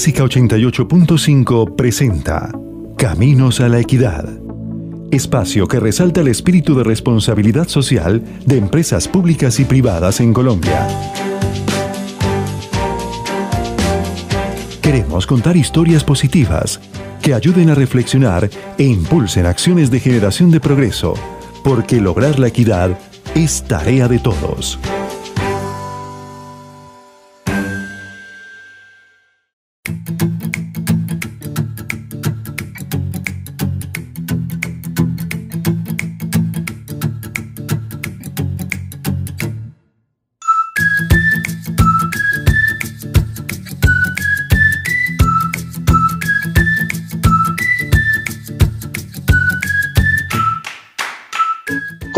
Clásica 0.00 0.24
88.5 0.24 1.76
presenta 1.76 2.50
Caminos 2.96 3.60
a 3.60 3.68
la 3.68 3.80
Equidad. 3.80 4.26
Espacio 5.10 5.68
que 5.68 5.78
resalta 5.78 6.22
el 6.22 6.28
espíritu 6.28 6.74
de 6.74 6.84
responsabilidad 6.84 7.68
social 7.68 8.22
de 8.46 8.56
empresas 8.56 9.06
públicas 9.06 9.60
y 9.60 9.66
privadas 9.66 10.20
en 10.20 10.32
Colombia. 10.32 10.88
Queremos 14.80 15.26
contar 15.26 15.58
historias 15.58 16.02
positivas 16.02 16.80
que 17.20 17.34
ayuden 17.34 17.68
a 17.68 17.74
reflexionar 17.74 18.48
e 18.78 18.84
impulsen 18.84 19.44
acciones 19.44 19.90
de 19.90 20.00
generación 20.00 20.50
de 20.50 20.60
progreso, 20.60 21.12
porque 21.62 22.00
lograr 22.00 22.38
la 22.38 22.48
equidad 22.48 22.98
es 23.34 23.64
tarea 23.64 24.08
de 24.08 24.18
todos. 24.18 24.78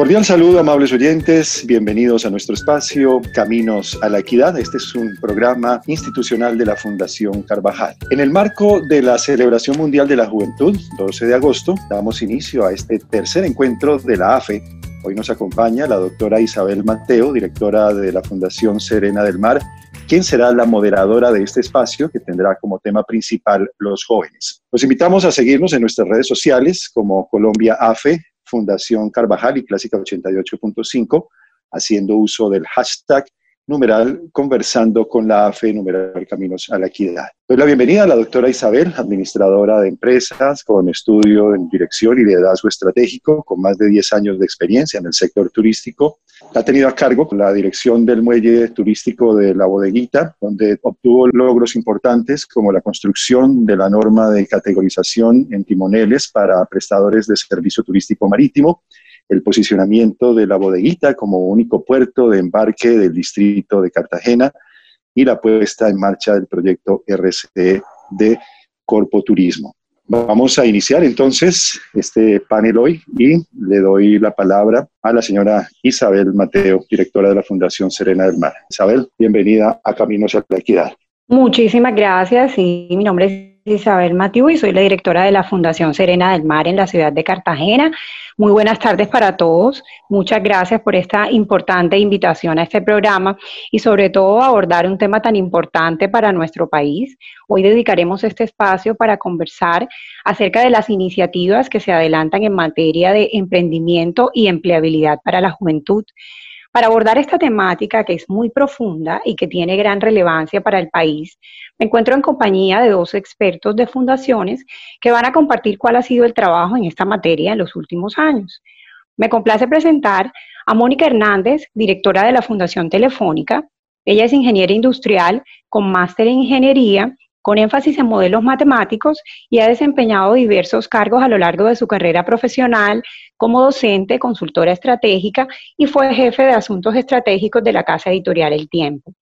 Cordial 0.03 0.25
saludo, 0.25 0.59
amables 0.59 0.93
oyentes. 0.93 1.65
Bienvenidos 1.65 2.27
a 2.27 2.31
nuestro 2.31 2.57
espacio 2.57 3.21
Caminos 3.33 3.97
a 4.03 4.09
la 4.09 4.19
Equidad. 4.19 4.59
Este 4.59 4.79
es 4.79 4.97
un 4.97 5.15
programa 5.21 5.81
institucional 5.87 6.59
de 6.59 6.67
la 6.67 6.75
Fundación 6.75 7.43
Carvajal. 7.45 7.95
En 8.11 8.19
el 8.19 8.33
marco 8.33 8.81
de 8.89 9.01
la 9.01 9.17
celebración 9.17 9.79
mundial 9.79 10.09
de 10.09 10.17
la 10.17 10.27
juventud, 10.27 10.77
12 10.99 11.27
de 11.27 11.35
agosto, 11.37 11.77
damos 11.89 12.21
inicio 12.21 12.67
a 12.67 12.73
este 12.73 12.99
tercer 12.99 13.45
encuentro 13.45 13.97
de 13.97 14.17
la 14.17 14.35
AFE. 14.39 14.65
Hoy 15.05 15.15
nos 15.15 15.31
acompaña 15.31 15.87
la 15.87 15.95
doctora 15.95 16.41
Isabel 16.41 16.83
Mateo, 16.83 17.33
directora 17.33 17.95
de 17.95 18.11
la 18.11 18.25
Fundación 18.25 18.81
Serena 18.81 19.23
del 19.23 19.39
Mar, 19.39 19.61
quien 20.09 20.25
será 20.25 20.51
la 20.51 20.65
moderadora 20.65 21.31
de 21.31 21.45
este 21.45 21.61
espacio 21.61 22.11
que 22.11 22.19
tendrá 22.19 22.57
como 22.61 22.81
tema 22.81 23.05
principal 23.05 23.71
los 23.79 24.05
jóvenes. 24.05 24.65
Los 24.73 24.83
invitamos 24.83 25.25
a 25.25 25.31
seguirnos 25.31 25.73
en 25.75 25.83
nuestras 25.83 26.09
redes 26.09 26.27
sociales 26.27 26.91
como 26.93 27.29
Colombia 27.29 27.75
AFE, 27.79 28.21
Fundación 28.53 29.09
Carvajal 29.09 29.57
y 29.57 29.65
Clásica 29.65 29.97
88.5, 29.97 31.29
haciendo 31.71 32.17
uso 32.17 32.51
del 32.51 32.67
hashtag 32.67 33.25
numeral 33.67 34.29
conversando 34.33 35.07
con 35.09 35.29
la 35.29 35.47
AFE, 35.47 35.73
numeral 35.73 36.27
Caminos 36.29 36.69
a 36.71 36.79
la 36.79 36.89
Equidad. 36.89 37.27
Doy 37.47 37.57
la 37.57 37.65
bienvenida 37.65 38.03
a 38.03 38.07
la 38.07 38.17
doctora 38.17 38.49
Isabel, 38.49 38.93
administradora 38.97 39.81
de 39.81 39.89
empresas 39.89 40.65
con 40.65 40.89
estudio 40.89 41.55
en 41.55 41.69
dirección 41.69 42.19
y 42.19 42.25
liderazgo 42.25 42.69
estratégico, 42.69 43.43
con 43.45 43.61
más 43.61 43.79
de 43.79 43.89
10 43.89 44.13
años 44.15 44.39
de 44.39 44.45
experiencia 44.45 44.99
en 44.99 45.07
el 45.07 45.13
sector 45.13 45.51
turístico. 45.51 46.19
Ha 46.55 46.65
tenido 46.65 46.89
a 46.89 46.95
cargo 46.95 47.29
la 47.33 47.53
dirección 47.53 48.05
del 48.05 48.23
muelle 48.23 48.69
turístico 48.69 49.35
de 49.37 49.55
La 49.55 49.67
Bodeguita, 49.67 50.37
donde 50.41 50.79
obtuvo 50.83 51.29
logros 51.29 51.77
importantes 51.77 52.47
como 52.47 52.73
la 52.73 52.81
construcción 52.81 53.65
de 53.65 53.77
la 53.77 53.89
norma 53.89 54.31
de 54.31 54.47
categorización 54.47 55.47
en 55.51 55.65
timoneles 55.65 56.31
para 56.31 56.65
prestadores 56.65 57.27
de 57.27 57.37
servicio 57.37 57.85
turístico 57.85 58.29
marítimo, 58.29 58.83
el 59.33 59.43
posicionamiento 59.43 60.35
de 60.35 60.47
la 60.47 60.57
bodeguita 60.57 61.15
como 61.15 61.39
único 61.39 61.83
puerto 61.85 62.29
de 62.29 62.39
embarque 62.39 62.91
del 62.91 63.15
distrito 63.15 63.81
de 63.81 63.91
Cartagena 63.91 64.53
y 65.15 65.25
la 65.25 65.41
puesta 65.41 65.89
en 65.89 65.99
marcha 65.99 66.35
del 66.35 66.47
proyecto 66.47 67.03
RCE 67.07 67.83
de 68.11 68.39
Corpo 68.85 69.23
Turismo. 69.23 69.75
Vamos 70.07 70.59
a 70.59 70.67
iniciar 70.67 71.03
entonces 71.05 71.81
este 71.95 72.41
panel 72.41 72.77
hoy 72.77 73.03
y 73.19 73.37
le 73.59 73.79
doy 73.79 74.19
la 74.19 74.33
palabra 74.33 74.87
a 75.01 75.13
la 75.13 75.23
señora 75.23 75.67
Isabel 75.83 76.35
Mateo, 76.35 76.85
directora 76.91 77.31
de 77.31 77.37
la 77.37 77.43
Fundación 77.43 77.91
Serena 77.91 78.27
del 78.27 78.37
Mar. 78.37 78.53
Isabel, 78.69 79.09
bienvenida 79.19 79.81
a 79.83 79.95
Caminos 79.95 80.35
a 80.35 80.45
la 80.47 80.59
Equidad. 80.59 80.93
Muchísimas 81.29 81.95
gracias 81.95 82.59
y 82.59 82.89
mi 82.91 83.05
nombre 83.05 83.27
es 83.27 83.52
Isabel 83.65 84.15
Matiu 84.15 84.51
y 84.51 84.57
soy 84.57 84.73
la 84.73 84.81
directora 84.81 85.23
de 85.23 85.31
la 85.31 85.45
Fundación 85.45 85.95
Serena 85.95 86.33
del 86.33 86.43
Mar 86.43 86.67
en 86.67 86.75
la 86.75 86.89
ciudad 86.89 87.13
de 87.13 87.23
Cartagena. 87.23 87.93
Muy 88.37 88.51
buenas 88.51 88.81
tardes 88.81 89.07
para 89.07 89.37
todos. 89.37 89.85
Muchas 90.09 90.43
gracias 90.43 90.81
por 90.81 90.97
esta 90.97 91.31
importante 91.31 91.97
invitación 91.97 92.59
a 92.59 92.65
este 92.65 92.83
programa 92.83 93.39
y 93.71 93.79
sobre 93.79 94.11
todo 94.11 94.43
abordar 94.43 94.87
un 94.87 94.99
tema 94.99 95.23
tan 95.23 95.37
importante 95.37 96.09
para 96.09 96.33
nuestro 96.33 96.69
país. 96.69 97.17
Hoy 97.47 97.63
dedicaremos 97.63 98.25
este 98.25 98.45
espacio 98.45 98.97
para 98.97 99.17
conversar 99.17 99.89
acerca 100.25 100.63
de 100.63 100.71
las 100.71 100.91
iniciativas 100.91 101.71
que 101.71 101.79
se 101.79 101.93
adelantan 101.93 102.43
en 102.43 102.55
materia 102.55 103.13
de 103.13 103.31
emprendimiento 103.33 104.31
y 104.35 104.49
empleabilidad 104.49 105.21
para 105.23 105.41
la 105.41 105.53
juventud. 105.53 106.05
Para 106.73 106.87
abordar 106.87 107.19
esta 107.19 107.39
temática 107.39 108.03
que 108.03 108.15
es 108.15 108.31
muy 108.31 108.49
profunda 108.49 109.21
y 109.27 109.37
que 109.37 109.47
tiene 109.47 109.77
gran 109.77 110.01
relevancia 110.01 110.63
para 110.63 110.79
el 110.79 110.89
país, 110.89 111.39
me 111.79 111.85
encuentro 111.85 112.15
en 112.15 112.23
compañía 112.23 112.81
de 112.81 112.89
dos 112.89 113.13
expertos 113.13 113.77
de 113.77 113.87
fundaciones 113.87 114.65
que 114.99 115.11
van 115.11 115.27
a 115.27 115.33
compartir 115.33 115.77
cuál 115.77 115.97
ha 115.97 116.03
sido 116.03 116.25
el 116.25 116.33
trabajo 116.33 116.75
en 116.79 116.85
esta 116.85 117.05
materia 117.05 117.53
en 117.53 117.59
los 117.59 117.77
últimos 117.77 118.17
años. 118.17 118.63
Me 119.19 119.29
complace 119.29 119.69
presentar 119.69 120.33
a 120.65 120.73
Mónica 120.73 121.05
Hernández, 121.05 121.67
directora 121.75 122.25
de 122.25 122.33
la 122.33 122.41
Fundación 122.41 122.89
Telefónica. 122.89 123.69
Ella 124.07 124.25
es 124.25 124.33
ingeniera 124.33 124.73
industrial 124.73 125.43
con 125.69 125.93
máster 125.93 126.27
en 126.27 126.39
ingeniería 126.39 127.15
con 127.43 127.59
énfasis 127.59 127.99
en 127.99 128.07
modelos 128.07 128.43
matemáticos 128.43 129.21
y 129.51 129.59
ha 129.59 129.69
desempeñado 129.69 130.35
diversos 130.35 130.89
cargos 130.89 131.23
a 131.23 131.29
lo 131.29 131.39
largo 131.39 131.67
de 131.67 131.77
su 131.77 131.87
carrera 131.87 132.25
profesional 132.25 133.03
como 133.37 133.63
docente, 133.63 134.19
consultora 134.19 134.73
estratégica 134.73 135.49
y 135.77 135.87
fue 135.87 136.15
jefe 136.15 136.45
de 136.45 136.53
asuntos 136.53 136.95
estratégicos 136.95 137.63
de 137.65 137.73
la 137.73 137.83
casa 137.83 138.11
editorial 138.11 138.53
El 138.53 138.69
Tiempo. 138.69 139.13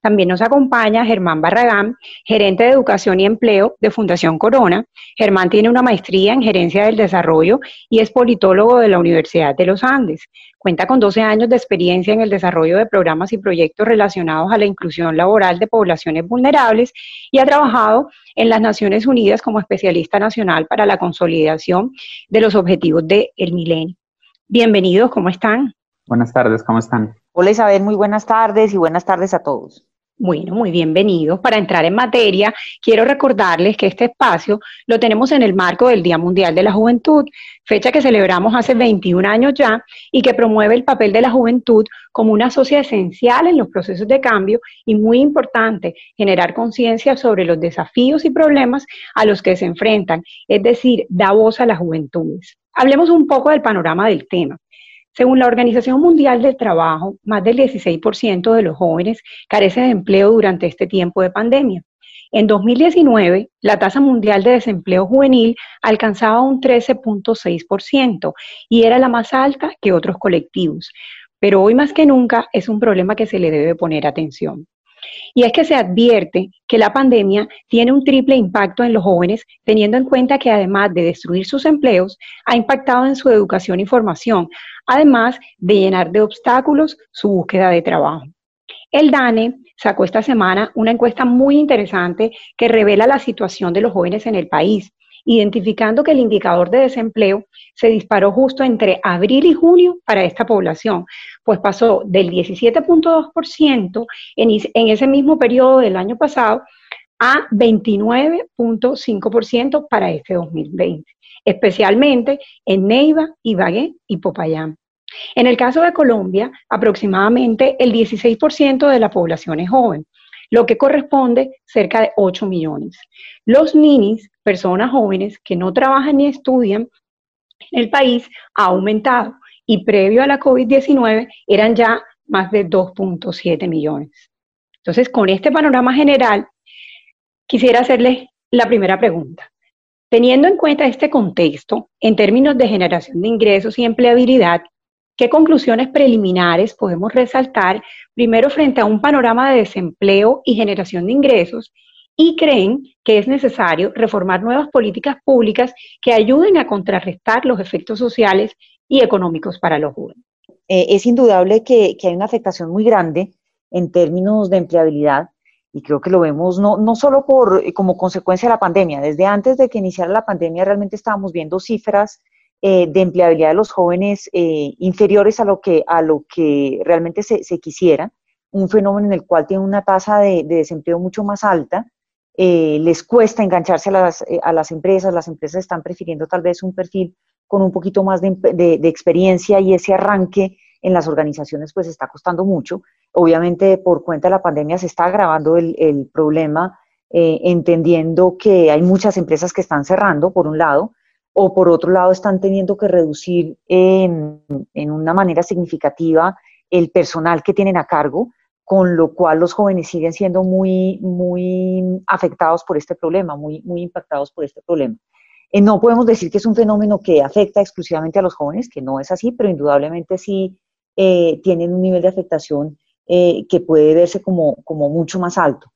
También 0.00 0.28
nos 0.28 0.42
acompaña 0.42 1.04
Germán 1.04 1.40
Barragán, 1.40 1.96
gerente 2.24 2.64
de 2.64 2.70
educación 2.70 3.20
y 3.20 3.26
empleo 3.26 3.76
de 3.80 3.90
Fundación 3.90 4.38
Corona. 4.38 4.84
Germán 5.16 5.50
tiene 5.50 5.68
una 5.70 5.82
maestría 5.82 6.32
en 6.32 6.42
gerencia 6.42 6.84
del 6.84 6.96
desarrollo 6.96 7.60
y 7.88 8.00
es 8.00 8.10
politólogo 8.10 8.78
de 8.78 8.88
la 8.88 8.98
Universidad 8.98 9.54
de 9.54 9.66
los 9.66 9.84
Andes. 9.84 10.28
Cuenta 10.58 10.86
con 10.86 11.00
12 11.00 11.22
años 11.22 11.48
de 11.48 11.56
experiencia 11.56 12.14
en 12.14 12.20
el 12.20 12.30
desarrollo 12.30 12.78
de 12.78 12.86
programas 12.86 13.32
y 13.32 13.38
proyectos 13.38 13.86
relacionados 13.86 14.52
a 14.52 14.58
la 14.58 14.64
inclusión 14.64 15.16
laboral 15.16 15.58
de 15.58 15.66
poblaciones 15.66 16.26
vulnerables 16.26 16.92
y 17.30 17.38
ha 17.38 17.44
trabajado 17.44 18.08
en 18.36 18.48
las 18.48 18.60
Naciones 18.60 19.06
Unidas 19.06 19.42
como 19.42 19.58
especialista 19.58 20.18
nacional 20.18 20.66
para 20.66 20.86
la 20.86 20.98
consolidación 20.98 21.92
de 22.28 22.40
los 22.40 22.54
objetivos 22.54 23.06
del 23.06 23.52
milenio. 23.52 23.96
Bienvenidos, 24.46 25.10
¿cómo 25.10 25.28
están? 25.30 25.74
Buenas 26.12 26.34
tardes, 26.34 26.62
¿cómo 26.62 26.78
están? 26.78 27.14
Hola 27.32 27.52
Isabel, 27.52 27.82
muy 27.82 27.94
buenas 27.94 28.26
tardes 28.26 28.74
y 28.74 28.76
buenas 28.76 29.06
tardes 29.06 29.32
a 29.32 29.42
todos. 29.42 29.86
Bueno, 30.18 30.54
muy 30.54 30.70
bienvenidos. 30.70 31.40
Para 31.40 31.56
entrar 31.56 31.86
en 31.86 31.94
materia, 31.94 32.52
quiero 32.82 33.06
recordarles 33.06 33.78
que 33.78 33.86
este 33.86 34.04
espacio 34.04 34.60
lo 34.86 35.00
tenemos 35.00 35.32
en 35.32 35.42
el 35.42 35.54
marco 35.54 35.88
del 35.88 36.02
Día 36.02 36.18
Mundial 36.18 36.54
de 36.54 36.64
la 36.64 36.72
Juventud, 36.72 37.24
fecha 37.64 37.90
que 37.90 38.02
celebramos 38.02 38.54
hace 38.54 38.74
21 38.74 39.26
años 39.26 39.54
ya 39.54 39.82
y 40.10 40.20
que 40.20 40.34
promueve 40.34 40.74
el 40.74 40.84
papel 40.84 41.14
de 41.14 41.22
la 41.22 41.30
juventud 41.30 41.86
como 42.12 42.34
una 42.34 42.50
sociedad 42.50 42.82
esencial 42.82 43.46
en 43.46 43.56
los 43.56 43.68
procesos 43.68 44.06
de 44.06 44.20
cambio 44.20 44.60
y 44.84 44.96
muy 44.96 45.18
importante 45.18 45.94
generar 46.14 46.52
conciencia 46.52 47.16
sobre 47.16 47.46
los 47.46 47.58
desafíos 47.58 48.26
y 48.26 48.30
problemas 48.30 48.84
a 49.14 49.24
los 49.24 49.40
que 49.40 49.56
se 49.56 49.64
enfrentan, 49.64 50.22
es 50.46 50.62
decir, 50.62 51.06
da 51.08 51.32
voz 51.32 51.58
a 51.58 51.64
las 51.64 51.78
juventudes. 51.78 52.58
Hablemos 52.74 53.08
un 53.08 53.26
poco 53.26 53.48
del 53.48 53.62
panorama 53.62 54.08
del 54.08 54.28
tema. 54.28 54.58
Según 55.14 55.38
la 55.38 55.46
Organización 55.46 56.00
Mundial 56.00 56.40
del 56.40 56.56
Trabajo, 56.56 57.16
más 57.24 57.44
del 57.44 57.58
16% 57.58 58.52
de 58.52 58.62
los 58.62 58.76
jóvenes 58.76 59.22
carecen 59.48 59.84
de 59.84 59.90
empleo 59.90 60.30
durante 60.32 60.66
este 60.66 60.86
tiempo 60.86 61.20
de 61.20 61.30
pandemia. 61.30 61.82
En 62.30 62.46
2019, 62.46 63.50
la 63.60 63.78
tasa 63.78 64.00
mundial 64.00 64.42
de 64.42 64.52
desempleo 64.52 65.06
juvenil 65.06 65.54
alcanzaba 65.82 66.40
un 66.40 66.62
13.6% 66.62 68.32
y 68.70 68.84
era 68.84 68.98
la 68.98 69.08
más 69.08 69.34
alta 69.34 69.72
que 69.82 69.92
otros 69.92 70.16
colectivos. 70.18 70.90
Pero 71.38 71.62
hoy 71.62 71.74
más 71.74 71.92
que 71.92 72.06
nunca 72.06 72.48
es 72.50 72.70
un 72.70 72.80
problema 72.80 73.14
que 73.14 73.26
se 73.26 73.38
le 73.38 73.50
debe 73.50 73.74
poner 73.74 74.06
atención. 74.06 74.66
Y 75.34 75.44
es 75.44 75.52
que 75.52 75.64
se 75.64 75.74
advierte 75.74 76.50
que 76.66 76.78
la 76.78 76.92
pandemia 76.92 77.48
tiene 77.68 77.92
un 77.92 78.04
triple 78.04 78.36
impacto 78.36 78.84
en 78.84 78.92
los 78.92 79.02
jóvenes, 79.02 79.44
teniendo 79.64 79.96
en 79.96 80.04
cuenta 80.04 80.38
que 80.38 80.50
además 80.50 80.92
de 80.94 81.02
destruir 81.02 81.46
sus 81.46 81.64
empleos, 81.64 82.18
ha 82.46 82.56
impactado 82.56 83.06
en 83.06 83.16
su 83.16 83.28
educación 83.28 83.80
y 83.80 83.86
formación, 83.86 84.48
además 84.86 85.38
de 85.58 85.74
llenar 85.74 86.10
de 86.10 86.20
obstáculos 86.20 86.96
su 87.10 87.28
búsqueda 87.28 87.70
de 87.70 87.82
trabajo. 87.82 88.24
El 88.90 89.10
DANE 89.10 89.54
sacó 89.76 90.04
esta 90.04 90.22
semana 90.22 90.70
una 90.74 90.90
encuesta 90.90 91.24
muy 91.24 91.56
interesante 91.56 92.30
que 92.56 92.68
revela 92.68 93.06
la 93.06 93.18
situación 93.18 93.72
de 93.72 93.80
los 93.80 93.92
jóvenes 93.92 94.26
en 94.26 94.34
el 94.34 94.48
país 94.48 94.92
identificando 95.24 96.02
que 96.02 96.10
el 96.12 96.18
indicador 96.18 96.70
de 96.70 96.78
desempleo 96.78 97.44
se 97.74 97.88
disparó 97.88 98.32
justo 98.32 98.64
entre 98.64 99.00
abril 99.02 99.44
y 99.46 99.54
junio 99.54 99.98
para 100.04 100.24
esta 100.24 100.44
población, 100.44 101.06
pues 101.44 101.60
pasó 101.60 102.02
del 102.04 102.30
17.2% 102.30 104.06
en, 104.36 104.50
en 104.50 104.88
ese 104.88 105.06
mismo 105.06 105.38
periodo 105.38 105.78
del 105.78 105.96
año 105.96 106.16
pasado 106.16 106.62
a 107.18 107.46
29.5% 107.50 109.86
para 109.88 110.10
este 110.10 110.34
2020, 110.34 111.10
especialmente 111.44 112.40
en 112.66 112.88
Neiva, 112.88 113.28
Ibagué 113.42 113.94
y 114.06 114.16
Popayán. 114.16 114.76
En 115.34 115.46
el 115.46 115.56
caso 115.56 115.82
de 115.82 115.92
Colombia, 115.92 116.50
aproximadamente 116.68 117.76
el 117.78 117.92
16% 117.92 118.88
de 118.88 118.98
la 118.98 119.10
población 119.10 119.60
es 119.60 119.70
joven, 119.70 120.04
lo 120.52 120.66
que 120.66 120.76
corresponde 120.76 121.62
cerca 121.64 122.02
de 122.02 122.12
8 122.14 122.46
millones. 122.46 122.98
Los 123.46 123.74
ninis, 123.74 124.30
personas 124.42 124.90
jóvenes 124.90 125.38
que 125.42 125.56
no 125.56 125.72
trabajan 125.72 126.18
ni 126.18 126.26
estudian 126.26 126.90
en 127.70 127.80
el 127.80 127.88
país, 127.88 128.28
ha 128.54 128.66
aumentado 128.66 129.34
y 129.64 129.82
previo 129.82 130.22
a 130.22 130.26
la 130.26 130.38
COVID-19 130.38 131.26
eran 131.46 131.74
ya 131.74 132.02
más 132.26 132.50
de 132.50 132.68
2.7 132.68 133.66
millones. 133.66 134.30
Entonces, 134.76 135.08
con 135.08 135.30
este 135.30 135.50
panorama 135.50 135.94
general, 135.94 136.46
quisiera 137.46 137.80
hacerles 137.80 138.26
la 138.50 138.66
primera 138.66 139.00
pregunta. 139.00 139.50
Teniendo 140.10 140.48
en 140.48 140.58
cuenta 140.58 140.86
este 140.86 141.08
contexto, 141.08 141.88
en 141.98 142.14
términos 142.14 142.58
de 142.58 142.68
generación 142.68 143.22
de 143.22 143.28
ingresos 143.28 143.78
y 143.78 143.84
empleabilidad, 143.84 144.60
¿qué 145.22 145.30
conclusiones 145.30 145.86
preliminares 145.86 146.74
podemos 146.74 147.14
resaltar 147.14 147.80
primero 148.12 148.50
frente 148.50 148.80
a 148.80 148.84
un 148.84 149.00
panorama 149.00 149.52
de 149.52 149.58
desempleo 149.58 150.42
y 150.44 150.56
generación 150.56 151.06
de 151.06 151.12
ingresos? 151.12 151.72
Y 152.16 152.34
creen 152.34 152.82
que 153.04 153.18
es 153.18 153.28
necesario 153.28 153.92
reformar 153.94 154.42
nuevas 154.42 154.66
políticas 154.70 155.18
públicas 155.24 155.72
que 156.00 156.12
ayuden 156.12 156.56
a 156.56 156.66
contrarrestar 156.66 157.44
los 157.44 157.60
efectos 157.60 158.00
sociales 158.00 158.56
y 158.88 159.00
económicos 159.00 159.60
para 159.60 159.78
los 159.78 159.94
jóvenes. 159.94 160.24
Eh, 160.66 160.86
es 160.88 161.06
indudable 161.06 161.62
que, 161.62 161.96
hay 162.02 162.14
una 162.16 162.24
afectación 162.24 162.70
muy 162.70 162.82
grande 162.82 163.30
en 163.70 163.92
términos 163.92 164.50
de 164.50 164.56
empleabilidad 164.56 165.28
y 165.72 165.82
creo 165.82 166.00
que 166.00 166.10
lo 166.10 166.18
vemos 166.18 166.58
no, 166.58 166.78
no 166.78 166.96
solo 166.96 167.24
por, 167.24 167.62
eh, 167.64 167.72
como 167.72 167.96
consecuencia 167.96 168.48
de 168.48 168.54
la 168.54 168.58
pandemia, 168.58 169.00
desde 169.00 169.24
antes 169.24 169.56
de 169.56 169.68
que 169.68 169.78
iniciara 169.78 170.10
la 170.10 170.26
pandemia 170.26 170.64
realmente 170.64 170.96
estábamos 170.96 171.30
viendo 171.30 171.60
cifras 171.60 172.20
eh, 172.62 172.86
de 172.88 173.00
empleabilidad 173.00 173.48
de 173.48 173.54
los 173.54 173.70
jóvenes 173.70 174.30
inferiores 174.32 175.40
a 175.40 175.44
lo 175.44 175.60
que, 175.60 175.84
a 175.86 176.00
lo 176.00 176.24
que 176.32 176.80
realmente 176.84 177.22
se, 177.22 177.58
quisiera, 177.58 178.12
un 178.52 178.68
fenómeno 178.68 179.08
en 179.08 179.12
el 179.12 179.26
cual 179.26 179.46
tiene 179.46 179.64
una 179.64 179.82
tasa 179.82 180.20
de, 180.20 180.44
desempleo 180.44 180.98
mucho 180.98 181.24
más 181.24 181.44
alta, 181.44 181.86
les 182.34 183.02
cuesta 183.02 183.42
engancharse 183.42 183.90
a 183.90 183.92
las, 183.92 184.24
a 184.42 184.52
las 184.52 184.70
empresas, 184.70 185.12
las 185.12 185.28
empresas 185.28 185.60
están 185.60 185.82
prefiriendo 185.82 186.26
tal 186.26 186.40
vez 186.40 186.62
un 186.62 186.74
perfil 186.74 187.14
con 187.52 187.60
un 187.60 187.70
poquito 187.70 188.02
más 188.02 188.22
de, 188.22 188.80
experiencia 188.84 189.60
y 189.60 189.74
ese 189.74 189.92
arranque 189.92 190.56
en 190.80 190.94
las 190.94 191.06
organizaciones 191.06 191.74
pues 191.74 191.86
está 191.86 192.08
costando 192.08 192.46
mucho. 192.46 192.80
Obviamente 193.12 193.76
por 193.76 194.02
cuenta 194.04 194.28
de 194.28 194.30
la 194.30 194.40
pandemia 194.40 194.78
se 194.78 194.86
está 194.86 195.04
agravando 195.04 195.58
el, 195.58 196.10
problema, 196.14 196.78
eh, 197.10 197.40
entendiendo 197.44 198.38
que 198.38 198.70
hay 198.70 198.80
muchas 198.80 199.18
empresas 199.18 199.52
que 199.52 199.60
están 199.60 199.84
cerrando, 199.84 200.32
por 200.32 200.46
un 200.46 200.56
lado, 200.56 200.94
o 201.32 201.54
por 201.54 201.68
otro 201.68 201.90
lado 201.90 202.12
están 202.12 202.40
teniendo 202.40 202.76
que 202.76 202.88
reducir 202.88 203.56
en, 203.66 204.42
una 204.74 205.14
manera 205.14 205.42
significativa 205.42 206.36
el 206.70 206.90
personal 206.90 207.42
que 207.42 207.54
tienen 207.54 207.76
a 207.76 207.86
cargo, 207.86 208.30
con 208.64 208.96
lo 208.96 209.14
cual 209.14 209.40
los 209.40 209.52
jóvenes 209.52 209.88
siguen 209.88 210.12
siendo 210.12 210.44
muy, 210.44 210.98
muy 211.00 212.02
afectados 212.06 212.64
por 212.64 212.76
este 212.76 212.94
problema, 212.94 213.36
muy, 213.36 213.62
muy 213.62 213.82
impactados 213.82 214.32
por 214.32 214.44
este 214.44 214.62
problema. 214.62 214.96
Eh, 215.50 215.60
no 215.60 215.80
podemos 215.80 216.06
decir 216.06 216.30
que 216.30 216.38
es 216.38 216.46
un 216.46 216.54
fenómeno 216.54 216.98
que 216.98 217.22
afecta 217.22 217.60
exclusivamente 217.60 218.18
a 218.18 218.22
los 218.22 218.34
jóvenes, 218.34 218.68
que 218.68 218.80
no 218.80 219.00
es 219.00 219.10
así, 219.10 219.32
pero 219.32 219.50
indudablemente 219.50 220.16
sí 220.16 220.58
eh, 220.96 221.40
tienen 221.42 221.74
un 221.74 221.82
nivel 221.82 222.02
de 222.02 222.08
afectación 222.08 222.78
eh, 223.06 223.46
que 223.48 223.60
puede 223.60 223.94
verse 223.94 224.22
como, 224.22 224.56
como 224.64 224.88
mucho 224.88 225.18
más 225.18 225.36
alto. 225.36 225.72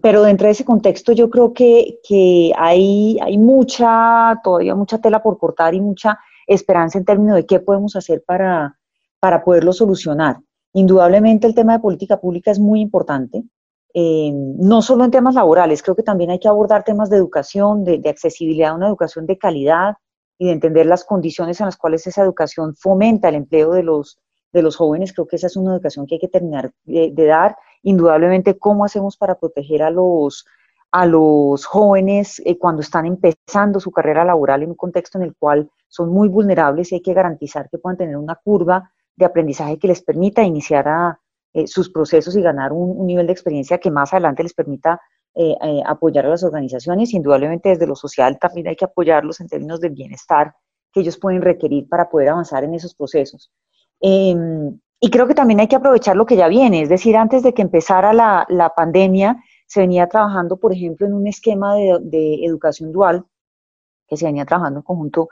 Pero 0.00 0.22
dentro 0.22 0.46
de 0.46 0.52
ese 0.52 0.64
contexto 0.64 1.12
yo 1.12 1.28
creo 1.28 1.52
que, 1.52 1.98
que 2.06 2.52
hay, 2.56 3.18
hay 3.20 3.36
mucha, 3.36 4.40
todavía 4.42 4.74
mucha 4.74 4.98
tela 4.98 5.22
por 5.22 5.38
cortar 5.38 5.74
y 5.74 5.80
mucha 5.80 6.18
esperanza 6.46 6.98
en 6.98 7.04
términos 7.04 7.36
de 7.36 7.46
qué 7.46 7.60
podemos 7.60 7.94
hacer 7.96 8.22
para, 8.26 8.78
para 9.20 9.44
poderlo 9.44 9.72
solucionar. 9.72 10.38
Indudablemente 10.72 11.46
el 11.46 11.54
tema 11.54 11.74
de 11.74 11.80
política 11.80 12.18
pública 12.20 12.50
es 12.50 12.58
muy 12.58 12.80
importante. 12.80 13.44
Eh, 13.94 14.32
no 14.32 14.80
solo 14.80 15.04
en 15.04 15.10
temas 15.10 15.34
laborales, 15.34 15.82
creo 15.82 15.94
que 15.94 16.02
también 16.02 16.30
hay 16.30 16.38
que 16.38 16.48
abordar 16.48 16.82
temas 16.82 17.10
de 17.10 17.18
educación, 17.18 17.84
de, 17.84 18.00
accesibilidad 18.08 18.70
a 18.70 18.74
una 18.74 18.88
educación 18.88 19.26
de 19.26 19.36
calidad 19.36 19.96
y 20.38 20.46
de 20.46 20.52
entender 20.52 20.86
las 20.86 21.04
condiciones 21.04 21.60
en 21.60 21.66
las 21.66 21.76
cuales 21.76 22.06
esa 22.06 22.22
educación 22.22 22.74
fomenta 22.74 23.28
el 23.28 23.34
empleo 23.34 23.72
de 23.72 23.82
los, 23.82 24.18
de 24.52 24.62
los 24.62 24.76
jóvenes. 24.76 25.12
Creo 25.12 25.26
que 25.26 25.36
esa 25.36 25.46
es 25.46 25.56
una 25.56 25.72
educación 25.72 26.06
que 26.06 26.16
hay 26.16 26.20
que 26.20 26.28
terminar 26.28 26.72
de, 26.84 27.12
dar. 27.26 27.56
Indudablemente, 27.82 28.58
¿cómo 28.58 28.84
hacemos 28.84 29.16
para 29.16 29.34
proteger 29.36 29.82
a 29.82 29.90
los, 29.90 30.46
a 30.90 31.06
los 31.06 31.64
jóvenes 31.64 32.40
eh, 32.44 32.58
cuando 32.58 32.82
están 32.82 33.06
empezando 33.06 33.80
su 33.80 33.90
carrera 33.90 34.24
laboral 34.24 34.62
en 34.62 34.70
un 34.70 34.76
contexto 34.76 35.18
en 35.18 35.24
el 35.24 35.34
cual 35.34 35.70
son 35.88 36.10
muy 36.10 36.28
vulnerables 36.28 36.92
y 36.92 36.96
hay 36.96 37.02
que 37.02 37.14
garantizar 37.14 37.68
que 37.70 37.78
puedan 37.78 37.96
tener 37.96 38.16
una 38.16 38.36
curva 38.36 38.92
de 39.16 39.24
aprendizaje 39.24 39.78
que 39.78 39.88
les 39.88 40.02
permita 40.02 40.42
iniciar 40.42 40.88
a, 40.88 41.20
eh, 41.54 41.66
sus 41.66 41.90
procesos 41.90 42.34
y 42.36 42.42
ganar 42.42 42.72
un, 42.72 43.06
nivel 43.06 43.26
de 43.26 43.32
experiencia 43.32 43.78
que 43.78 43.90
más 43.90 44.12
adelante 44.12 44.42
les 44.42 44.54
permita 44.54 45.00
eh, 45.34 45.54
apoyar 45.86 46.26
a 46.26 46.30
las 46.30 46.44
organizaciones. 46.44 47.12
Indudablemente 47.14 47.70
desde 47.70 47.86
lo 47.86 47.96
social 47.96 48.38
también 48.38 48.68
hay 48.68 48.76
que 48.76 48.84
apoyarlos 48.84 49.40
en 49.40 49.48
términos 49.48 49.80
del 49.80 49.92
bienestar 49.92 50.54
que 50.92 51.00
ellos 51.00 51.18
pueden 51.18 51.42
requerir 51.42 51.88
para 51.88 52.08
poder 52.08 52.28
avanzar 52.28 52.64
en 52.64 52.74
esos 52.74 52.94
procesos. 52.94 53.50
Em, 54.02 54.78
y 55.00 55.10
creo 55.10 55.26
que 55.26 55.34
también 55.34 55.60
hay 55.60 55.68
que 55.68 55.76
aprovechar 55.76 56.16
lo 56.16 56.26
que 56.26 56.36
ya 56.36 56.48
viene, 56.48 56.82
es 56.82 56.88
decir, 56.90 57.16
antes 57.16 57.42
de 57.42 57.54
que 57.54 57.62
empezara 57.62 58.12
la, 58.12 58.44
la 58.48 58.70
pandemia, 58.70 59.42
se 59.66 59.80
venía 59.80 60.08
trabajando, 60.08 60.58
por 60.58 60.72
ejemplo, 60.72 61.06
en 61.06 61.14
un 61.14 61.26
esquema 61.26 61.74
de, 61.74 61.98
de 62.02 62.44
educación 62.44 62.92
dual, 62.92 63.24
que 64.06 64.16
se 64.18 64.26
venía 64.26 64.44
trabajando 64.44 64.80
en 64.80 64.84
conjunto 64.84 65.28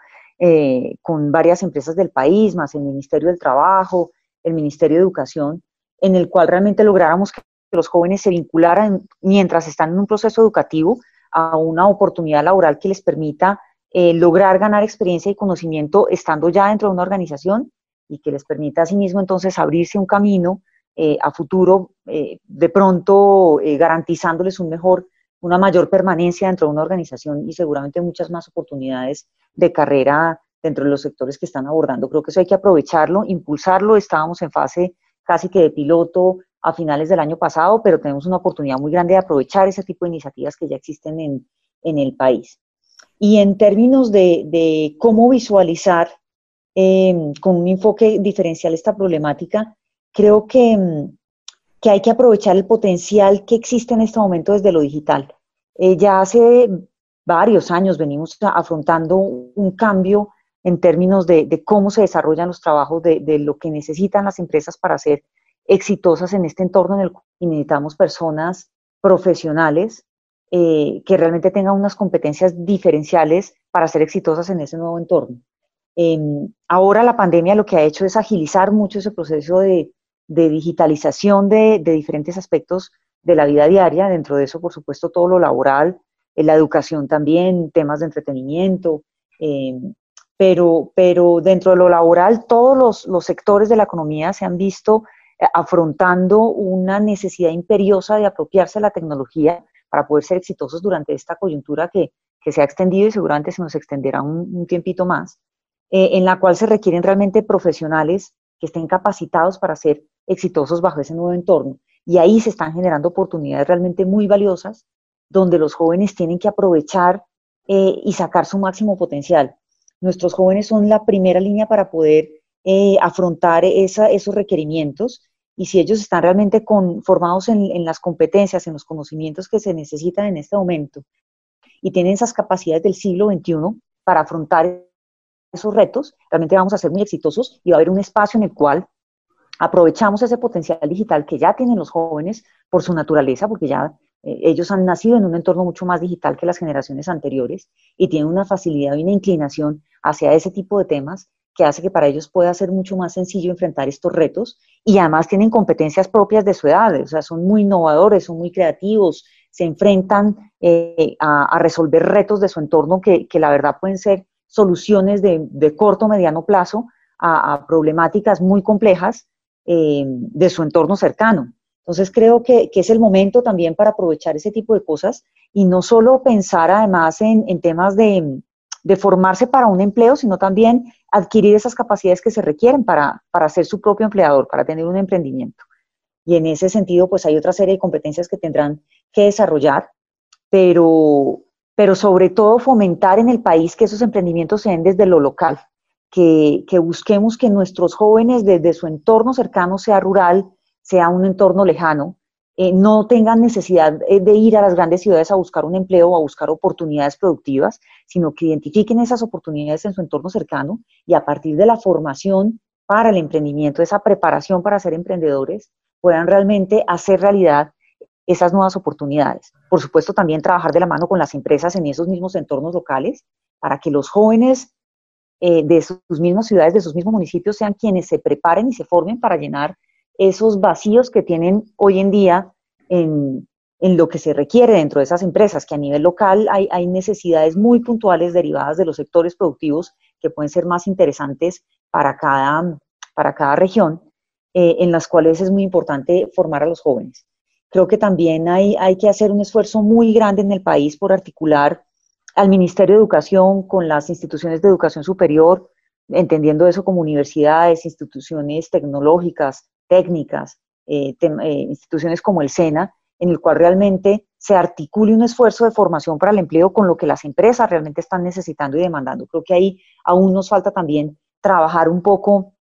con 1.03 1.31
varias 1.31 1.63
empresas 1.63 1.95
del 1.97 2.09
país, 2.09 2.57
más 2.57 2.75
el 2.75 2.81
Ministerio 2.81 3.29
del 3.29 3.39
Trabajo, 3.39 4.13
el 4.43 4.55
Ministerio 4.55 4.97
de 4.97 5.03
Educación, 5.03 5.63
en 6.01 6.17
el 6.17 6.31
cual 6.31 6.49
realmente 6.49 6.83
lográramos 6.83 7.31
que 7.31 7.43
los 7.73 7.89
jóvenes 7.89 8.23
se 8.23 8.31
vincularan 8.31 9.07
mientras 9.21 9.69
están 9.69 9.91
en 9.91 9.99
un 9.99 10.07
proceso 10.07 10.41
educativo 10.41 10.99
a 11.31 11.57
una 11.57 11.89
oportunidad 11.89 12.43
laboral 12.43 12.79
que 12.79 12.89
les 12.89 13.03
permita 13.03 13.61
eh, 13.93 14.15
lograr 14.15 14.59
ganar 14.59 14.83
experiencia 14.83 15.31
y 15.31 15.35
conocimiento 15.35 16.09
estando 16.09 16.49
ya 16.49 16.69
dentro 16.69 16.89
de 16.89 16.95
una 16.95 17.03
organización 17.03 17.71
y 18.11 18.19
que 18.19 18.31
les 18.33 18.45
permita 18.45 18.83
asimismo 18.83 19.21
entonces 19.21 19.59
abrirse 19.59 19.99
un 19.99 20.07
camino 20.07 20.63
eh, 20.97 21.17
a 21.23 21.31
futuro, 21.31 21.93
eh, 22.07 22.39
de 22.45 22.69
pronto 22.69 23.59
garantizándoles 23.63 24.61
un 24.61 24.69
mejor, 24.69 25.09
una 25.41 25.57
mayor 25.57 25.89
permanencia 25.89 26.49
dentro 26.49 26.67
de 26.67 26.73
una 26.73 26.83
organización 26.83 27.49
y 27.49 27.53
seguramente 27.53 28.01
muchas 28.01 28.31
más 28.31 28.49
oportunidades 28.49 29.29
de 29.55 29.73
carrera 29.73 30.41
dentro 30.63 30.85
de 30.85 30.91
los 30.91 31.03
sectores 31.03 31.39
que 31.39 31.47
están 31.47 31.67
abordando. 31.67 32.09
Creo 32.09 32.23
que 32.23 32.31
eso 32.31 32.41
hay 32.41 32.47
que 32.47 32.55
aprovecharlo, 32.55 33.25
impulsarlo. 33.27 33.97
Estábamos 33.97 34.43
en 34.43 34.51
fase 34.51 34.95
casi 35.23 35.49
que 35.49 35.61
de 35.61 35.71
piloto 35.71 36.39
a 36.63 36.73
finales 36.73 37.09
del 37.09 37.21
año 37.21 37.39
pasado, 37.39 37.83
pero 37.83 38.01
tenemos 38.01 38.27
una 38.27 38.37
oportunidad 38.37 38.79
muy 38.79 38.93
grande 38.93 39.15
de 39.15 39.19
aprovechar 39.19 39.69
ese 39.69 39.83
tipo 39.83 40.05
de 40.05 40.11
iniciativas 40.11 40.57
que 40.57 40.69
ya 40.69 40.77
existen 40.77 41.21
en, 41.21 41.99
el 41.99 42.15
país. 42.17 42.61
Y 43.19 43.39
en 43.39 43.57
términos 43.57 44.13
de, 44.13 44.97
cómo 44.99 45.29
visualizar 45.29 46.09
em, 46.75 47.33
con 47.35 47.57
un 47.57 47.69
enfoque 47.69 48.19
diferencial 48.21 48.75
esta 48.75 48.97
problemática, 48.97 49.77
creo 50.13 50.47
que, 50.47 50.73
em, 50.73 51.17
que, 51.81 51.91
hay 51.91 52.01
que 52.01 52.11
aprovechar 52.11 52.57
el 52.57 52.67
potencial 52.67 53.45
que 53.45 53.57
existe 53.57 53.95
en 53.95 54.03
este 54.03 54.19
momento 54.19 54.53
desde 54.53 54.73
lo 54.73 54.81
digital. 54.81 55.35
Eh, 55.77 55.97
ya 55.97 56.21
hace 56.21 56.69
varios 57.27 57.71
años 57.71 57.99
venimos 57.99 58.37
afrontando 58.41 59.17
un 59.17 59.71
cambio 59.77 60.31
en 60.63 60.79
términos 60.81 61.27
de, 61.27 61.63
cómo 61.65 61.91
se 61.91 62.03
desarrollan 62.03 62.49
los 62.49 62.61
trabajos, 62.61 63.03
de, 63.03 63.39
lo 63.39 63.57
que 63.57 63.71
necesitan 63.71 64.25
las 64.25 64.39
empresas 64.39 64.77
para 64.77 64.99
ser 64.99 65.25
exitosas 65.67 66.33
en 66.33 66.45
este 66.45 66.63
entorno 66.63 66.97
en 66.97 67.03
el 67.03 67.13
cual 67.13 67.25
necesitamos 67.41 67.97
personas 67.97 68.71
profesionales 69.01 70.05
eh, 70.51 71.03
que 71.07 71.17
realmente 71.17 71.51
tengan 71.51 71.77
unas 71.77 71.95
competencias 71.95 72.67
diferenciales 72.67 73.55
para 73.71 73.89
ser 73.89 74.03
exitosas 74.03 74.51
en 74.51 74.61
ese 74.61 74.77
nuevo 74.77 74.99
entorno. 74.99 75.41
Ahora 76.69 77.03
la 77.03 77.17
pandemia 77.17 77.55
lo 77.55 77.67
que 77.67 77.77
ha 77.77 77.83
hecho 77.83 78.05
es 78.05 78.17
agilizar 78.17 78.73
mucho 78.73 79.01
ese 79.01 79.11
proceso 79.11 79.59
de, 79.59 79.91
digitalización 80.29 81.49
de, 81.49 81.81
diferentes 81.85 82.39
aspectos 82.39 82.93
de 83.23 83.35
la 83.35 83.45
vida 83.45 83.67
diaria, 83.69 84.09
dentro 84.09 84.37
de 84.37 84.45
eso, 84.45 84.61
por 84.61 84.73
supuesto, 84.73 85.11
todo 85.11 85.29
lo 85.29 85.39
laboral, 85.39 85.99
eh, 86.37 86.45
la 86.45 86.55
educación 86.55 87.09
también, 87.09 87.71
temas 87.71 88.01
de 88.01 88.07
entretenimiento, 88.07 89.03
em, 89.39 89.95
pero, 90.37 90.93
pero 90.95 91.41
dentro 91.43 91.73
de 91.73 91.77
lo 91.77 91.89
laboral 91.89 92.47
todos 92.47 93.07
los, 93.07 93.25
sectores 93.25 93.69
de 93.69 93.77
la 93.77 93.83
economía 93.83 94.33
se 94.33 94.45
han 94.47 94.57
visto 94.57 95.03
eh, 95.39 95.47
afrontando 95.53 96.45
una 96.45 96.99
necesidad 96.99 97.51
imperiosa 97.51 98.17
de 98.17 98.27
apropiarse 98.27 98.79
de 98.79 98.83
la 98.83 98.91
tecnología 98.91 99.65
para 99.91 100.07
poder 100.07 100.25
ser 100.25 100.39
exitosos 100.39 100.81
durante 100.81 101.13
esta 101.13 101.37
coyuntura 101.37 101.89
que, 101.89 102.13
que 102.41 102.53
se 102.53 102.63
ha 102.63 102.65
extendido 102.65 103.09
y 103.09 103.11
seguramente 103.11 103.53
se 103.53 103.61
nos 103.61 103.75
extenderá 103.75 104.23
un, 104.23 104.49
un 104.55 104.67
tiempito 104.67 105.05
más, 105.05 105.39
eh, 105.91 106.11
en 106.13 106.25
la 106.25 106.39
cual 106.39 106.57
se 106.57 106.67
requieren 106.67 107.03
realmente 107.03 107.43
profesionales 107.43 108.35
que 108.59 108.67
estén 108.67 108.87
capacitados 108.87 109.59
para 109.59 109.77
ser 109.77 110.05
exitosos 110.27 110.81
bajo 110.81 111.01
ese 111.01 111.15
nuevo 111.15 111.33
entorno. 111.33 111.79
y 112.07 112.19
ahí 112.19 112.41
se 112.41 112.51
están 112.51 112.73
generando 112.73 113.09
oportunidades 113.09 113.69
realmente 113.69 114.05
muy 114.07 114.27
valiosas 114.27 114.87
donde 115.29 115.59
los 115.59 115.75
jóvenes 115.75 116.15
tienen 116.15 116.39
que 116.39 116.49
aprovechar 116.49 117.25
eh, 117.69 118.01
y 118.05 118.13
sacar 118.13 118.47
su 118.47 118.59
máximo 118.59 118.99
potencial. 118.99 119.55
Nuestros 120.01 120.35
jóvenes 120.35 120.67
son 120.67 120.89
la 120.89 121.05
primera 121.05 121.41
línea 121.41 121.67
para 121.67 121.91
poder 121.91 122.29
eh, 122.65 122.97
afrontar 123.01 123.65
esos 123.65 124.35
requerimientos 124.35 125.23
y 125.57 125.67
si 125.67 125.79
ellos 125.79 126.01
están 126.01 126.23
realmente 126.23 126.65
formados 127.03 127.49
en, 127.49 127.85
las 127.85 128.01
competencias, 128.01 128.67
en 128.67 128.73
los 128.73 128.85
conocimientos 128.85 129.49
que 129.49 129.61
se 129.61 129.73
necesitan 129.73 130.27
en 130.27 130.39
este 130.39 130.57
momento 130.57 131.03
y 131.83 131.93
tienen 131.93 132.13
esas 132.13 132.33
capacidades 132.33 132.83
del 132.83 132.95
siglo 132.95 133.29
XXI 133.29 133.81
para 134.05 134.21
afrontar 134.21 134.85
esos 135.53 135.75
retos, 135.75 136.15
realmente 136.31 136.57
vamos 136.57 136.73
a 136.73 136.79
ser 136.79 136.91
muy 136.91 137.03
exitosos 137.03 137.61
y 137.65 137.71
va 137.71 137.77
a 137.77 137.79
haber 137.79 137.91
un 137.91 137.99
espacio 137.99 138.39
en 138.39 138.45
el 138.45 138.55
cual 138.55 138.87
aprovechamos 139.59 140.23
ese 140.23 140.39
potencial 140.39 140.81
digital 140.89 141.27
que 141.27 141.39
ya 141.39 141.55
tienen 141.55 141.79
los 141.79 141.91
jóvenes 141.91 142.45
por 142.71 142.83
su 142.83 142.95
naturaleza, 142.95 143.47
porque 143.49 143.69
ya 143.69 143.93
eh, 144.23 144.41
ellos 144.43 144.71
han 144.71 144.85
nacido 144.85 145.17
en 145.17 145.25
un 145.25 145.35
entorno 145.35 145.65
mucho 145.65 145.87
más 145.87 146.01
digital 146.01 146.37
que 146.37 146.47
las 146.47 146.59
generaciones 146.59 147.09
anteriores 147.09 147.69
y 147.97 148.09
tienen 148.09 148.29
una 148.29 148.45
facilidad 148.45 148.95
y 148.97 149.03
una 149.03 149.13
inclinación 149.13 149.83
hacia 150.03 150.33
ese 150.33 150.51
tipo 150.51 150.79
de 150.79 150.87
temas 150.87 151.29
que 151.55 151.65
hace 151.65 151.83
que 151.83 151.91
para 151.91 152.07
ellos 152.07 152.29
pueda 152.29 152.55
ser 152.55 152.71
mucho 152.71 152.97
más 152.97 153.15
sencillo 153.15 153.51
enfrentar 153.51 153.89
estos 153.89 154.13
retos 154.13 154.59
y 154.85 154.99
además 154.99 155.29
tienen 155.29 155.51
competencias 155.51 156.09
propias 156.09 156.45
de 156.45 156.55
su 156.55 156.69
edad, 156.69 156.99
o 157.01 157.07
sea, 157.07 157.23
son 157.23 157.45
muy 157.45 157.63
innovadores, 157.63 158.25
son 158.25 158.39
muy 158.39 158.53
creativos, 158.53 159.25
se 159.51 159.65
enfrentan 159.65 160.53
eh, 160.61 161.17
a, 161.19 161.59
resolver 161.59 162.03
retos 162.03 162.41
de 162.41 162.49
su 162.49 162.61
entorno 162.61 163.01
que, 163.01 163.27
la 163.35 163.51
verdad 163.51 163.77
pueden 163.81 163.99
ser 163.99 164.27
soluciones 164.51 165.23
de, 165.23 165.77
corto 165.77 166.07
o 166.07 166.09
mediano 166.09 166.45
plazo 166.45 166.89
a, 167.19 167.65
problemáticas 167.67 168.41
muy 168.41 168.63
complejas 168.63 169.29
eh, 169.65 170.05
de 170.07 170.51
su 170.51 170.63
entorno 170.63 170.97
cercano. 170.97 171.53
Entonces 171.83 172.11
creo 172.11 172.43
que, 172.43 172.71
es 172.73 172.91
el 172.91 173.01
momento 173.01 173.43
también 173.43 173.75
para 173.75 173.91
aprovechar 173.91 174.37
ese 174.37 174.51
tipo 174.51 174.75
de 174.75 174.85
cosas 174.85 175.25
y 175.53 175.65
no 175.65 175.83
solo 175.83 176.23
pensar 176.23 176.71
además 176.71 177.21
en, 177.21 177.61
temas 177.61 177.97
de, 177.97 178.43
formarse 178.97 179.47
para 179.47 179.67
un 179.69 179.81
empleo, 179.81 180.17
sino 180.17 180.37
también 180.37 180.93
adquirir 181.13 181.55
esas 181.55 181.75
capacidades 181.75 182.21
que 182.21 182.31
se 182.31 182.43
requieren 182.43 182.85
para, 182.85 183.23
para 183.31 183.49
ser 183.49 183.67
su 183.67 183.81
propio 183.81 184.05
empleador, 184.05 184.49
para 184.49 184.65
tener 184.65 184.87
un 184.87 184.97
emprendimiento. 184.97 185.65
Y 186.25 186.37
en 186.37 186.47
ese 186.47 186.69
sentido, 186.69 187.09
pues 187.09 187.25
hay 187.27 187.37
otra 187.37 187.53
serie 187.53 187.75
de 187.75 187.81
competencias 187.81 188.29
que 188.29 188.37
tendrán 188.37 188.83
que 189.13 189.23
desarrollar, 189.23 189.91
pero, 190.49 191.41
pero 191.81 191.95
sobre 191.95 192.29
todo 192.29 192.59
fomentar 192.59 193.19
en 193.19 193.31
el 193.31 193.41
país 193.41 193.75
que 193.75 193.87
esos 193.87 194.03
emprendimientos 194.03 194.61
se 194.61 194.69
den 194.69 194.83
desde 194.83 195.07
lo 195.07 195.19
local, 195.19 195.61
que, 196.11 196.63
que 196.69 196.79
busquemos 196.79 197.39
que 197.39 197.49
nuestros 197.49 197.95
jóvenes 197.95 198.45
desde 198.45 198.75
su 198.75 198.87
entorno 198.87 199.33
cercano, 199.33 199.79
sea 199.79 199.99
rural, 199.99 200.45
sea 200.83 201.09
un 201.09 201.25
entorno 201.25 201.65
lejano, 201.65 202.19
eh, 202.59 202.75
no 202.75 203.07
tengan 203.07 203.41
necesidad 203.41 203.99
eh, 204.07 204.21
de 204.21 204.35
ir 204.35 204.59
a 204.59 204.61
las 204.61 204.75
grandes 204.75 205.01
ciudades 205.01 205.31
a 205.31 205.37
buscar 205.37 205.65
un 205.65 205.75
empleo 205.75 206.11
o 206.11 206.17
a 206.17 206.21
buscar 206.21 206.51
oportunidades 206.51 207.17
productivas, 207.17 207.81
sino 208.07 208.35
que 208.35 208.45
identifiquen 208.45 209.01
esas 209.01 209.23
oportunidades 209.23 209.87
en 209.87 209.95
su 209.95 210.03
entorno 210.03 210.29
cercano 210.29 210.81
y 211.07 211.15
a 211.15 211.25
partir 211.25 211.57
de 211.57 211.65
la 211.65 211.79
formación 211.79 212.61
para 212.85 213.09
el 213.09 213.17
emprendimiento, 213.17 213.81
esa 213.81 214.01
preparación 214.01 214.63
para 214.63 214.79
ser 214.81 214.93
emprendedores, 214.93 215.71
puedan 216.03 216.27
realmente 216.27 216.85
hacer 216.87 217.23
realidad 217.23 217.73
esas 218.31 218.53
nuevas 218.53 218.77
oportunidades. 218.77 219.53
Por 219.69 219.81
supuesto, 219.81 220.13
también 220.13 220.41
trabajar 220.41 220.73
de 220.73 220.81
la 220.81 220.87
mano 220.87 221.09
con 221.09 221.19
las 221.19 221.35
empresas 221.35 221.75
en 221.75 221.87
esos 221.87 222.07
mismos 222.07 222.37
entornos 222.37 222.75
locales 222.75 223.25
para 223.59 223.79
que 223.79 223.91
los 223.91 224.09
jóvenes 224.09 224.73
eh, 225.41 225.63
de 225.65 225.83
sus 225.83 226.21
mismas 226.21 226.47
ciudades, 226.47 226.75
de 226.75 226.81
sus 226.81 226.95
mismos 226.95 227.13
municipios, 227.13 227.57
sean 227.57 227.75
quienes 227.75 228.07
se 228.07 228.21
preparen 228.21 228.69
y 228.69 228.73
se 228.73 228.85
formen 228.85 229.19
para 229.19 229.37
llenar 229.37 229.77
esos 230.17 230.61
vacíos 230.61 231.11
que 231.11 231.23
tienen 231.23 231.65
hoy 231.77 231.99
en 231.99 232.11
día 232.11 232.53
en, 232.89 233.49
lo 233.81 234.09
que 234.09 234.19
se 234.19 234.33
requiere 234.33 234.75
dentro 234.75 235.01
de 235.01 235.05
esas 235.05 235.23
empresas, 235.23 235.67
que 235.67 235.75
a 235.75 235.79
nivel 235.79 236.03
local 236.03 236.47
hay, 236.51 236.87
necesidades 236.87 237.57
muy 237.57 237.81
puntuales 237.81 238.35
derivadas 238.35 238.77
de 238.77 238.85
los 238.85 238.97
sectores 238.97 239.35
productivos 239.35 239.95
que 240.21 240.29
pueden 240.29 240.51
ser 240.51 240.67
más 240.67 240.87
interesantes 240.87 241.65
para 241.91 242.17
cada, 242.19 242.79
para 243.15 243.35
cada 243.35 243.57
región, 243.57 244.03
eh, 244.53 244.77
en 244.81 244.93
las 244.93 245.09
cuales 245.09 245.41
es 245.41 245.51
muy 245.51 245.63
importante 245.63 246.29
formar 246.35 246.63
a 246.63 246.67
los 246.67 246.81
jóvenes. 246.81 247.25
Creo 247.71 247.87
que 247.87 247.99
también 247.99 248.49
hay, 248.49 248.77
hay 248.79 248.97
que 248.97 249.09
hacer 249.09 249.31
un 249.31 249.41
esfuerzo 249.41 249.81
muy 249.83 250.13
grande 250.13 250.43
en 250.43 250.51
el 250.51 250.63
país 250.63 250.97
por 250.97 251.13
articular 251.13 251.85
al 252.35 252.49
Ministerio 252.49 252.97
de 252.97 253.01
Educación 253.01 253.67
con 253.67 253.89
las 253.89 254.11
instituciones 254.11 254.61
de 254.61 254.69
educación 254.69 255.05
superior, 255.05 255.71
entendiendo 256.09 256.67
eso 256.67 256.85
como 256.85 257.01
universidades, 257.01 257.85
instituciones 257.85 258.71
tecnológicas, 258.71 259.71
técnicas, 259.89 260.61
eh, 260.87 261.15
eh, 261.21 261.53
instituciones 261.69 262.21
como 262.21 262.43
el 262.43 262.49
SENA, 262.49 262.93
en 263.21 263.29
el 263.29 263.39
cual 263.39 263.57
realmente 263.57 264.27
se 264.37 264.57
articule 264.57 265.15
un 265.15 265.23
esfuerzo 265.23 265.65
de 265.65 265.71
formación 265.71 266.19
para 266.19 266.33
el 266.33 266.39
empleo 266.39 266.73
con 266.73 266.89
lo 266.89 266.97
que 266.97 267.07
las 267.07 267.25
empresas 267.25 267.69
realmente 267.71 268.01
están 268.01 268.25
necesitando 268.25 268.79
y 268.79 268.81
demandando. 268.81 269.27
Creo 269.27 269.45
que 269.45 269.55
ahí 269.55 269.81
aún 270.05 270.33
nos 270.33 270.49
falta 270.49 270.71
también 270.73 271.19
trabajar 271.41 271.89
un 271.89 272.03
poco 272.03 272.55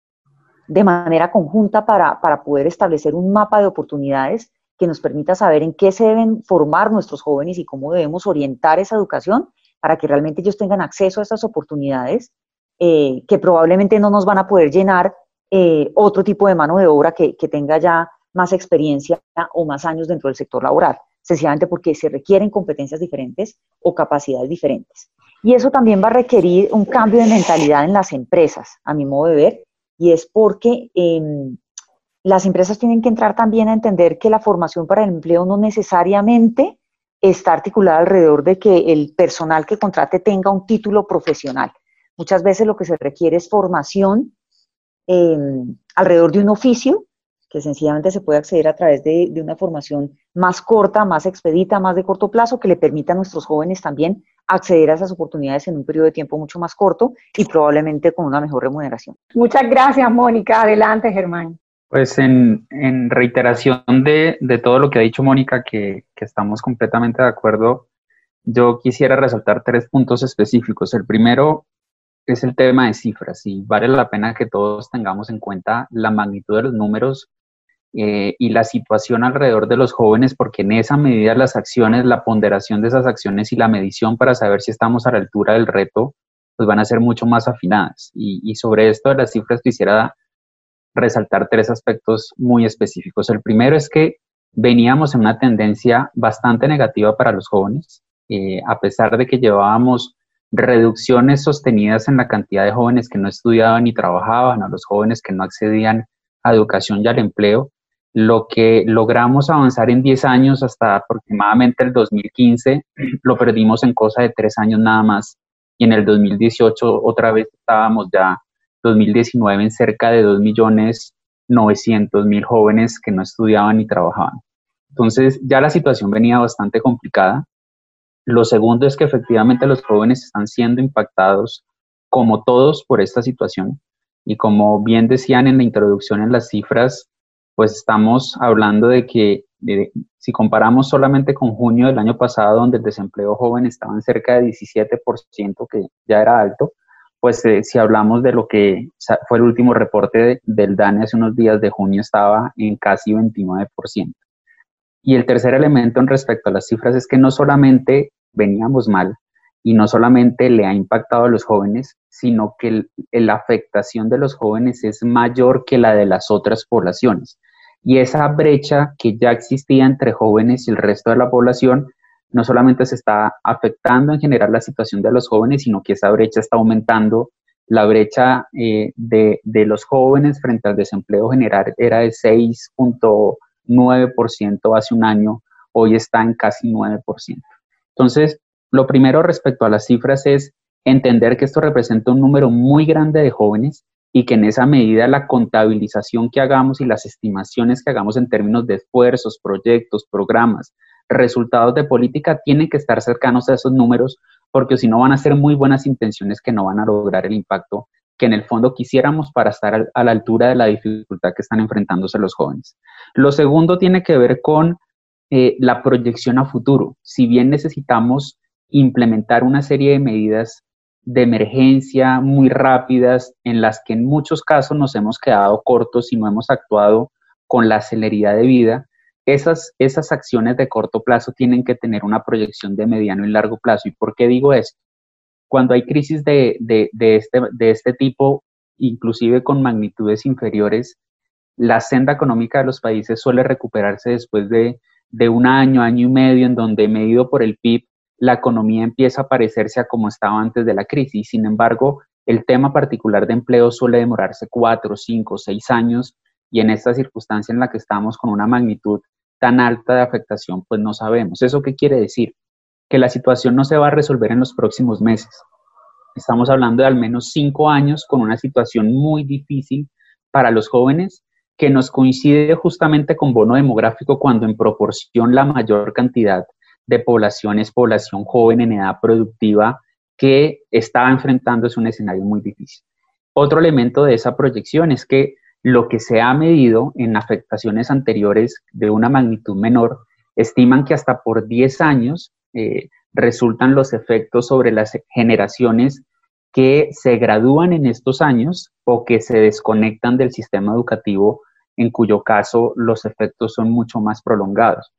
de 0.68 0.84
manera 0.84 1.32
conjunta 1.32 1.86
para, 1.86 2.20
para 2.22 2.44
poder 2.44 2.68
establecer 2.68 3.16
un 3.16 3.32
mapa 3.32 3.60
de 3.60 3.68
oportunidades 3.68 4.52
que 4.80 4.88
nos 4.88 5.02
permita 5.02 5.36
saber 5.36 5.62
en 5.62 5.74
qué 5.74 5.92
se 5.92 6.06
deben 6.06 6.42
formar 6.44 6.92
nuestros 6.92 7.22
jóvenes 7.22 7.58
y 7.58 7.66
cómo 7.66 7.92
debemos 7.92 8.26
orientar 8.26 8.80
esa 8.80 8.96
educación 8.96 9.50
para 9.82 9.98
que 9.98 10.08
realmente 10.08 10.42
ellos 10.42 10.58
tengan 10.58 10.82
acceso 10.82 11.20
a 11.20 11.24
estas 11.24 11.44
oportunidades 11.44 12.32
eh, 12.80 13.24
que 13.28 13.40
probablemente 13.40 14.00
no 14.00 14.10
nos 14.10 14.26
van 14.26 14.38
a 14.38 14.48
poder 14.48 14.72
llenar 14.72 15.14
eh, 15.52 15.92
otro 15.96 16.24
tipo 16.24 16.48
de 16.48 16.56
mano 16.56 16.78
de 16.78 16.88
obra 16.88 17.12
que, 17.12 17.34
tenga 17.52 17.78
ya 17.78 18.10
más 18.34 18.54
experiencia 18.54 19.22
o 19.54 19.66
más 19.66 19.84
años 19.84 20.08
dentro 20.08 20.30
del 20.30 20.36
sector 20.36 20.64
laboral, 20.64 20.98
sencillamente 21.22 21.68
porque 21.68 21.94
se 21.94 22.08
requieren 22.08 22.50
competencias 22.50 23.02
diferentes 23.02 23.60
o 23.82 23.94
capacidades 23.94 24.48
diferentes. 24.48 25.12
Y 25.44 25.56
eso 25.56 25.72
también 25.72 26.02
va 26.02 26.08
a 26.08 26.14
requerir 26.14 26.70
un 26.72 26.86
cambio 26.86 27.20
de 27.20 27.28
mentalidad 27.28 27.84
en 27.84 27.94
las 27.94 28.14
empresas, 28.14 28.70
a 28.86 28.94
mi 28.94 29.06
modo 29.06 29.30
de 29.32 29.36
ver, 29.36 29.64
y 29.98 30.12
es 30.14 30.26
porque 30.32 30.90
em, 30.94 31.58
las 32.24 32.46
empresas 32.46 32.78
tienen 32.80 33.02
que 33.02 33.10
entrar 33.10 33.36
también 33.36 33.70
a 33.70 33.74
entender 33.74 34.18
que 34.18 34.30
la 34.30 34.40
formación 34.40 34.88
para 34.88 35.04
el 35.04 35.10
empleo 35.10 35.46
no 35.46 35.58
necesariamente 35.58 36.80
está 37.22 37.54
articulada 37.54 38.00
alrededor 38.00 38.44
de 38.44 38.60
que 38.60 38.92
el 38.92 39.14
personal 39.16 39.66
que 39.66 39.78
contrate 39.78 40.20
tenga 40.20 40.52
un 40.52 40.66
título 40.66 41.06
profesional. 41.08 41.72
Muchas 42.18 42.44
veces 42.44 42.68
lo 42.68 42.76
que 42.76 42.86
se 42.86 42.98
requiere 42.98 43.38
es 43.38 43.50
formación 43.50 44.34
Em, 45.12 45.76
alrededor 45.96 46.32
de 46.32 46.40
un 46.40 46.50
oficio 46.50 47.06
que 47.50 47.62
sencillamente 47.62 48.12
se 48.12 48.22
puede 48.22 48.38
acceder 48.38 48.68
a 48.68 48.76
través 48.76 49.04
de, 49.04 49.34
una 49.42 49.56
formación 49.56 50.16
más 50.36 50.62
corta, 50.62 51.04
más 51.04 51.26
expedita, 51.26 51.80
más 51.80 51.96
de 51.96 52.04
corto 52.04 52.30
plazo, 52.30 52.60
que 52.60 52.68
le 52.68 52.76
permita 52.76 53.14
a 53.14 53.16
nuestros 53.16 53.48
jóvenes 53.48 53.82
también 53.82 54.24
acceder 54.46 54.92
a 54.92 54.94
esas 54.94 55.12
oportunidades 55.12 55.68
en 55.68 55.78
un 55.78 55.84
periodo 55.84 56.06
de 56.06 56.12
tiempo 56.12 56.38
mucho 56.38 56.60
más 56.60 56.76
corto 56.76 57.14
y 57.36 57.44
probablemente 57.46 58.12
con 58.12 58.28
una 58.28 58.40
mejor 58.40 58.62
remuneración. 58.62 59.16
Muchas 59.34 59.64
gracias, 59.68 60.12
Mónica. 60.12 60.62
Adelante, 60.62 61.12
Germán. 61.12 61.58
Pues 61.90 62.20
en, 62.20 62.68
reiteración 63.10 63.84
de, 64.04 64.38
todo 64.64 64.78
lo 64.78 64.92
que 64.92 65.00
ha 65.00 65.02
dicho 65.02 65.24
Mónica, 65.24 65.64
que, 65.64 66.06
estamos 66.18 66.62
completamente 66.62 67.24
de 67.24 67.28
acuerdo, 67.28 67.88
yo 68.44 68.80
quisiera 68.80 69.16
resaltar 69.16 69.64
tres 69.64 69.90
puntos 69.90 70.22
específicos. 70.22 70.94
El 70.94 71.08
primero 71.08 71.66
es 72.28 72.44
el 72.44 72.56
tema 72.56 72.86
de 72.88 72.94
cifras 72.94 73.42
y 73.46 73.64
vale 73.66 73.88
la 73.88 74.08
pena 74.10 74.36
que 74.36 74.46
todos 74.46 74.92
tengamos 74.92 75.32
en 75.32 75.40
cuenta 75.40 75.88
la 75.90 76.12
magnitud 76.12 76.58
de 76.58 76.64
los 76.64 76.74
números 76.74 77.28
eh, 77.94 78.36
y 78.38 78.50
la 78.50 78.64
situación 78.64 79.24
alrededor 79.24 79.68
de 79.68 79.78
los 79.78 79.92
jóvenes, 79.92 80.36
porque 80.36 80.62
en 80.62 80.74
esa 80.74 80.96
medida 80.96 81.34
las 81.34 81.56
acciones, 81.56 82.06
la 82.06 82.24
ponderación 82.24 82.82
de 82.84 82.90
esas 82.90 83.08
acciones 83.08 83.52
y 83.52 83.56
la 83.56 83.68
medición 83.68 84.16
para 84.16 84.36
saber 84.36 84.62
si 84.62 84.70
estamos 84.70 85.08
a 85.08 85.12
la 85.12 85.18
altura 85.18 85.54
del 85.54 85.66
reto, 85.66 86.14
pues 86.56 86.68
van 86.68 86.78
a 86.78 86.86
ser 86.86 87.00
mucho 87.00 87.26
más 87.26 87.48
afinadas. 87.48 88.12
Y, 88.14 88.42
y 88.44 88.54
sobre 88.56 88.90
esto 88.90 89.10
de 89.10 89.16
las 89.16 89.32
cifras 89.32 89.62
quisiera 89.64 90.14
resaltar 90.94 91.48
tres 91.50 91.70
aspectos 91.70 92.34
muy 92.38 92.66
específicos. 92.66 93.30
El 93.30 93.42
primero 93.42 93.76
es 93.76 93.90
que 93.90 94.16
veníamos 94.52 95.16
en 95.16 95.22
una 95.22 95.38
tendencia 95.38 96.12
bastante 96.14 96.68
negativa 96.68 97.16
para 97.16 97.32
los 97.32 97.48
jóvenes, 97.48 98.04
eh, 98.30 98.62
a 98.68 98.80
pesar 98.80 99.18
de 99.18 99.26
que 99.26 99.38
llevábamos 99.38 100.16
reducciones 100.52 101.44
sostenidas 101.44 102.08
en 102.08 102.18
la 102.18 102.28
cantidad 102.28 102.66
de 102.66 102.72
jóvenes 102.72 103.08
que 103.08 103.20
no 103.20 103.30
estudiaban 103.30 103.84
ni 103.84 103.94
trabajaban, 103.94 104.64
a 104.64 104.68
los 104.68 104.86
jóvenes 104.86 105.22
que 105.22 105.34
no 105.34 105.44
accedían 105.44 106.06
a 106.44 106.54
educación 106.54 107.02
y 107.04 107.08
al 107.08 107.20
empleo. 107.20 107.72
Lo 108.14 108.48
que 108.50 108.84
logramos 108.88 109.50
avanzar 109.50 109.90
en 109.92 110.02
10 110.02 110.26
años 110.26 110.64
hasta 110.64 110.96
aproximadamente 110.96 111.84
el 111.84 111.94
2015, 111.94 112.84
lo 113.24 113.38
perdimos 113.38 113.84
en 113.84 113.94
cosa 113.94 114.24
de 114.24 114.34
3 114.36 114.58
años 114.58 114.80
nada 114.80 115.04
más. 115.04 115.38
Y 115.78 115.86
en 115.86 115.94
el 115.94 116.06
2018 116.06 117.04
otra 117.04 117.32
vez 117.32 117.48
estábamos 117.54 118.08
ya, 118.12 118.38
2019, 118.84 119.64
en 119.64 119.72
cerca 119.72 120.12
de 120.12 120.26
2.900.000 120.26 122.44
jóvenes 122.44 123.00
que 123.00 123.12
no 123.12 123.22
estudiaban 123.22 123.78
ni 123.78 123.88
trabajaban. 123.88 124.42
Entonces 124.90 125.40
ya 125.44 125.62
la 125.62 125.70
situación 125.70 126.12
venía 126.12 126.40
bastante 126.40 126.82
complicada. 126.82 127.46
Lo 128.26 128.44
segundo 128.46 128.86
es 128.86 128.98
que 128.98 129.06
efectivamente 129.06 129.68
los 129.68 129.84
jóvenes 129.84 130.24
están 130.24 130.48
siendo 130.48 130.82
impactados, 130.82 131.64
como 132.10 132.44
todos, 132.44 132.84
por 132.86 133.02
esta 133.02 133.22
situación. 133.22 133.80
Y 134.26 134.38
como 134.38 134.84
bien 134.84 135.08
decían 135.08 135.48
en 135.48 135.58
la 135.58 135.64
introducción 135.64 136.22
en 136.22 136.32
las 136.32 136.50
cifras, 136.50 137.10
pues 137.56 137.74
estamos 137.74 138.38
hablando 138.40 138.88
de 138.88 139.06
que 139.06 139.46
si 140.18 140.32
comparamos 140.32 140.90
solamente 140.90 141.34
con 141.34 141.52
junio 141.52 141.88
del 141.88 142.00
año 142.00 142.18
pasado, 142.18 142.60
donde 142.60 142.78
el 142.78 142.84
desempleo 142.84 143.36
joven 143.36 143.66
estaba 143.66 143.94
en 143.94 144.02
cerca 144.02 144.40
de 144.40 144.48
17%, 144.48 145.68
que 145.70 145.88
ya 146.08 146.22
era 146.22 146.40
alto, 146.40 146.74
pues 147.20 147.44
eh, 147.46 147.64
si 147.64 147.78
hablamos 147.78 148.24
de 148.24 148.32
lo 148.32 148.48
que 148.48 148.88
fue 149.28 149.38
el 149.38 149.44
último 149.44 149.74
reporte 149.74 150.40
del 150.44 150.76
DANE 150.76 151.04
hace 151.04 151.18
unos 151.18 151.36
días 151.36 151.60
de 151.60 151.70
junio, 151.70 152.02
estaba 152.02 152.54
en 152.56 152.78
casi 152.78 153.14
29%. 153.14 154.14
Y 155.02 155.16
el 155.16 155.26
tercer 155.26 155.54
elemento 155.54 156.00
en 156.00 156.08
respecto 156.08 156.50
a 156.50 156.54
las 156.54 156.68
cifras 156.68 156.96
es 156.96 157.08
que 157.08 157.18
no 157.18 157.32
solamente 157.32 158.12
veníamos 158.34 158.88
mal 158.88 159.16
y 159.64 159.74
no 159.74 159.88
solamente 159.88 160.50
le 160.50 160.66
ha 160.66 160.74
impactado 160.74 161.26
a 161.26 161.30
los 161.30 161.44
jóvenes, 161.44 161.98
sino 162.10 162.56
que 162.58 162.86
la 163.12 163.36
afectación 163.36 164.10
de 164.10 164.18
los 164.18 164.36
jóvenes 164.36 164.84
es 164.84 165.04
mayor 165.04 165.64
que 165.66 165.78
la 165.78 165.96
de 165.96 166.06
las 166.06 166.32
otras 166.32 166.66
poblaciones. 166.66 167.40
Y 167.84 168.00
esa 168.00 168.28
brecha 168.30 168.94
que 168.98 169.18
ya 169.18 169.32
existía 169.32 169.86
entre 169.86 170.12
jóvenes 170.12 170.68
y 170.68 170.72
el 170.72 170.78
resto 170.78 171.12
de 171.12 171.18
la 171.18 171.30
población, 171.30 171.88
no 172.32 172.44
solamente 172.44 172.86
se 172.86 172.96
está 172.96 173.34
afectando 173.44 174.14
en 174.14 174.20
general 174.20 174.52
la 174.52 174.62
situación 174.62 175.02
de 175.02 175.12
los 175.12 175.28
jóvenes, 175.28 175.64
sino 175.64 175.82
que 175.82 175.94
esa 175.94 176.12
brecha 176.12 176.40
está 176.40 176.58
aumentando. 176.58 177.32
La 177.68 177.86
brecha 177.86 178.48
eh, 178.54 178.94
de, 178.96 179.40
de, 179.44 179.66
los 179.66 179.84
jóvenes 179.86 180.40
frente 180.42 180.70
al 180.70 180.76
desempleo 180.76 181.30
general 181.30 181.74
era 181.78 182.00
de 182.00 182.10
6.9% 182.10 184.78
hace 184.78 184.96
un 184.96 185.04
año, 185.04 185.44
hoy 185.72 185.96
está 185.96 186.22
en 186.22 186.34
casi 186.34 186.72
9%. 186.72 187.02
Entonces, 187.96 188.40
lo 188.72 188.88
primero 188.88 189.24
respecto 189.24 189.66
a 189.66 189.70
las 189.70 189.86
cifras 189.86 190.26
es 190.26 190.54
entender 190.86 191.38
que 191.38 191.46
esto 191.46 191.62
representa 191.62 192.12
un 192.12 192.22
número 192.22 192.50
muy 192.50 192.86
grande 192.86 193.22
de 193.22 193.32
jóvenes 193.32 193.86
y 194.12 194.26
que 194.26 194.36
en 194.36 194.46
esa 194.46 194.66
medida 194.66 195.08
la 195.08 195.28
contabilización 195.28 196.30
que 196.32 196.42
hagamos 196.42 196.82
y 196.82 196.86
las 196.86 197.06
estimaciones 197.06 197.84
que 197.84 197.92
hagamos 197.92 198.18
en 198.18 198.30
términos 198.30 198.66
de 198.66 198.76
esfuerzos, 198.76 199.40
proyectos, 199.42 200.08
programas, 200.10 200.74
resultados 201.10 201.74
de 201.74 201.84
política 201.84 202.40
tienen 202.46 202.70
que 202.70 202.78
estar 202.78 203.02
cercanos 203.02 203.50
a 203.50 203.56
esos 203.56 203.72
números 203.72 204.18
porque 204.52 204.78
si 204.78 204.88
no 204.88 205.00
van 205.00 205.12
a 205.12 205.18
ser 205.18 205.36
muy 205.36 205.56
buenas 205.56 205.86
intenciones 205.86 206.42
que 206.42 206.52
no 206.52 206.66
van 206.66 206.80
a 206.80 206.86
lograr 206.86 207.26
el 207.26 207.34
impacto 207.34 207.88
que 208.18 208.26
en 208.26 208.34
el 208.34 208.44
fondo 208.44 208.74
quisiéramos 208.74 209.32
para 209.32 209.50
estar 209.50 209.90
a 209.94 210.04
la 210.04 210.12
altura 210.12 210.50
de 210.50 210.56
la 210.56 210.66
dificultad 210.66 211.32
que 211.36 211.42
están 211.42 211.62
enfrentándose 211.62 212.20
los 212.20 212.36
jóvenes. 212.36 212.78
Lo 213.14 213.32
segundo 213.32 213.78
tiene 213.78 214.04
que 214.04 214.18
ver 214.18 214.42
con 214.42 214.78
eh, 215.32 215.56
la 215.60 215.82
proyección 215.82 216.38
a 216.38 216.46
futuro. 216.46 216.98
Si 217.02 217.28
bien 217.28 217.50
necesitamos 217.50 218.38
implementar 218.70 219.44
una 219.44 219.62
serie 219.62 219.94
de 219.94 220.00
medidas 220.00 220.64
de 221.04 221.24
emergencia 221.24 222.20
muy 222.20 222.50
rápidas 222.50 223.34
en 223.46 223.62
las 223.62 223.82
que 223.86 223.94
en 223.94 224.06
muchos 224.06 224.44
casos 224.44 224.78
nos 224.78 224.96
hemos 224.96 225.18
quedado 225.18 225.62
cortos 225.64 226.12
y 226.12 226.18
no 226.18 226.28
hemos 226.28 226.50
actuado 226.50 227.12
con 227.48 227.70
la 227.70 227.82
celeridad 227.82 228.36
de 228.36 228.44
vida, 228.44 228.89
esas, 229.34 229.74
esas 229.80 230.12
acciones 230.12 230.58
de 230.58 230.68
corto 230.68 231.04
plazo 231.04 231.32
tienen 231.32 231.64
que 231.64 231.76
tener 231.76 232.04
una 232.04 232.24
proyección 232.24 232.76
de 232.76 232.88
mediano 232.88 233.26
y 233.26 233.30
largo 233.30 233.58
plazo. 233.58 233.88
¿Y 233.90 233.92
por 233.92 234.16
qué 234.16 234.28
digo 234.28 234.54
esto? 234.54 234.80
Cuando 235.48 235.74
hay 235.74 235.84
crisis 235.84 236.24
de, 236.24 236.58
de, 236.60 236.90
de, 236.94 237.16
este, 237.16 237.42
de 237.52 237.72
este 237.72 237.94
tipo, 237.94 238.44
inclusive 238.78 239.44
con 239.44 239.62
magnitudes 239.62 240.26
inferiores, 240.26 240.98
la 241.58 241.82
senda 241.82 242.14
económica 242.14 242.60
de 242.60 242.66
los 242.66 242.80
países 242.80 243.20
suele 243.22 243.44
recuperarse 243.44 244.12
después 244.12 244.50
de, 244.50 244.80
de 245.10 245.30
un 245.30 245.46
año, 245.46 245.82
año 245.82 246.08
y 246.08 246.12
medio, 246.12 246.46
en 246.46 246.56
donde 246.56 246.88
medido 246.88 247.30
por 247.30 247.44
el 247.44 247.58
PIB 247.58 247.86
la 248.20 248.34
economía 248.34 248.84
empieza 248.84 249.22
a 249.22 249.28
parecerse 249.28 249.80
a 249.80 249.88
como 249.88 250.08
estaba 250.08 250.40
antes 250.40 250.66
de 250.66 250.74
la 250.74 250.86
crisis. 250.86 251.30
Sin 251.30 251.46
embargo, 251.46 252.02
el 252.26 252.46
tema 252.46 252.72
particular 252.72 253.26
de 253.26 253.34
empleo 253.34 253.72
suele 253.72 254.00
demorarse 254.00 254.48
cuatro, 254.50 254.96
cinco, 254.96 255.38
seis 255.38 255.70
años 255.70 256.16
y 256.52 256.60
en 256.60 256.70
esta 256.70 256.94
circunstancia 256.94 257.54
en 257.54 257.60
la 257.60 257.70
que 257.70 257.78
estamos 257.78 258.18
con 258.18 258.30
una 258.30 258.46
magnitud 258.46 259.02
tan 259.40 259.60
alta 259.60 259.96
de 259.96 260.02
afectación, 260.02 260.64
pues 260.68 260.82
no 260.82 260.94
sabemos. 260.94 261.42
¿Eso 261.42 261.62
qué 261.62 261.76
quiere 261.76 262.00
decir? 262.00 262.36
Que 262.90 263.00
la 263.00 263.10
situación 263.10 263.56
no 263.56 263.64
se 263.64 263.78
va 263.78 263.88
a 263.88 263.92
resolver 263.92 264.32
en 264.32 264.40
los 264.40 264.54
próximos 264.54 265.02
meses. 265.02 265.30
Estamos 266.16 266.50
hablando 266.50 266.84
de 266.84 266.88
al 266.88 266.96
menos 266.96 267.32
cinco 267.32 267.70
años 267.70 268.06
con 268.08 268.22
una 268.22 268.38
situación 268.38 268.94
muy 268.94 269.24
difícil 269.24 269.90
para 270.32 270.52
los 270.52 270.68
jóvenes 270.68 271.24
que 271.58 271.70
nos 271.70 271.92
coincide 271.92 272.56
justamente 272.56 273.16
con 273.16 273.34
bono 273.34 273.56
demográfico 273.56 274.18
cuando 274.18 274.46
en 274.46 274.56
proporción 274.56 275.36
la 275.36 275.46
mayor 275.46 275.94
cantidad 275.94 276.46
de 276.88 277.00
población 277.00 277.60
es 277.60 277.72
población 277.72 278.24
joven 278.24 278.62
en 278.62 278.74
edad 278.74 278.96
productiva 279.02 279.80
que 280.18 280.62
está 280.72 281.10
enfrentándose 281.10 281.80
a 281.80 281.82
un 281.82 281.88
escenario 281.88 282.24
muy 282.24 282.42
difícil. 282.42 282.84
Otro 283.34 283.60
elemento 283.60 284.04
de 284.04 284.16
esa 284.16 284.36
proyección 284.36 284.92
es 284.92 285.06
que 285.06 285.36
lo 285.64 285.90
que 285.90 286.00
se 286.00 286.22
ha 286.22 286.34
medido 286.34 286.94
en 286.96 287.16
afectaciones 287.16 287.92
anteriores 287.92 288.64
de 288.72 288.90
una 288.90 289.10
magnitud 289.10 289.56
menor, 289.56 290.00
estiman 290.36 290.86
que 290.86 290.94
hasta 290.94 291.22
por 291.22 291.48
10 291.48 291.82
años 291.82 292.32
eh, 292.54 292.90
resultan 293.14 293.76
los 293.76 293.94
efectos 293.94 294.48
sobre 294.48 294.72
las 294.72 294.98
generaciones 295.10 296.04
que 296.52 296.90
se 296.92 297.18
gradúan 297.18 297.74
en 297.74 297.86
estos 297.86 298.22
años 298.22 298.72
o 298.84 299.06
que 299.06 299.22
se 299.22 299.38
desconectan 299.38 300.18
del 300.18 300.32
sistema 300.32 300.74
educativo, 300.74 301.42
en 301.78 301.92
cuyo 301.92 302.24
caso 302.24 302.74
los 302.76 303.06
efectos 303.06 303.54
son 303.54 303.70
mucho 303.70 304.00
más 304.00 304.22
prolongados. 304.22 304.92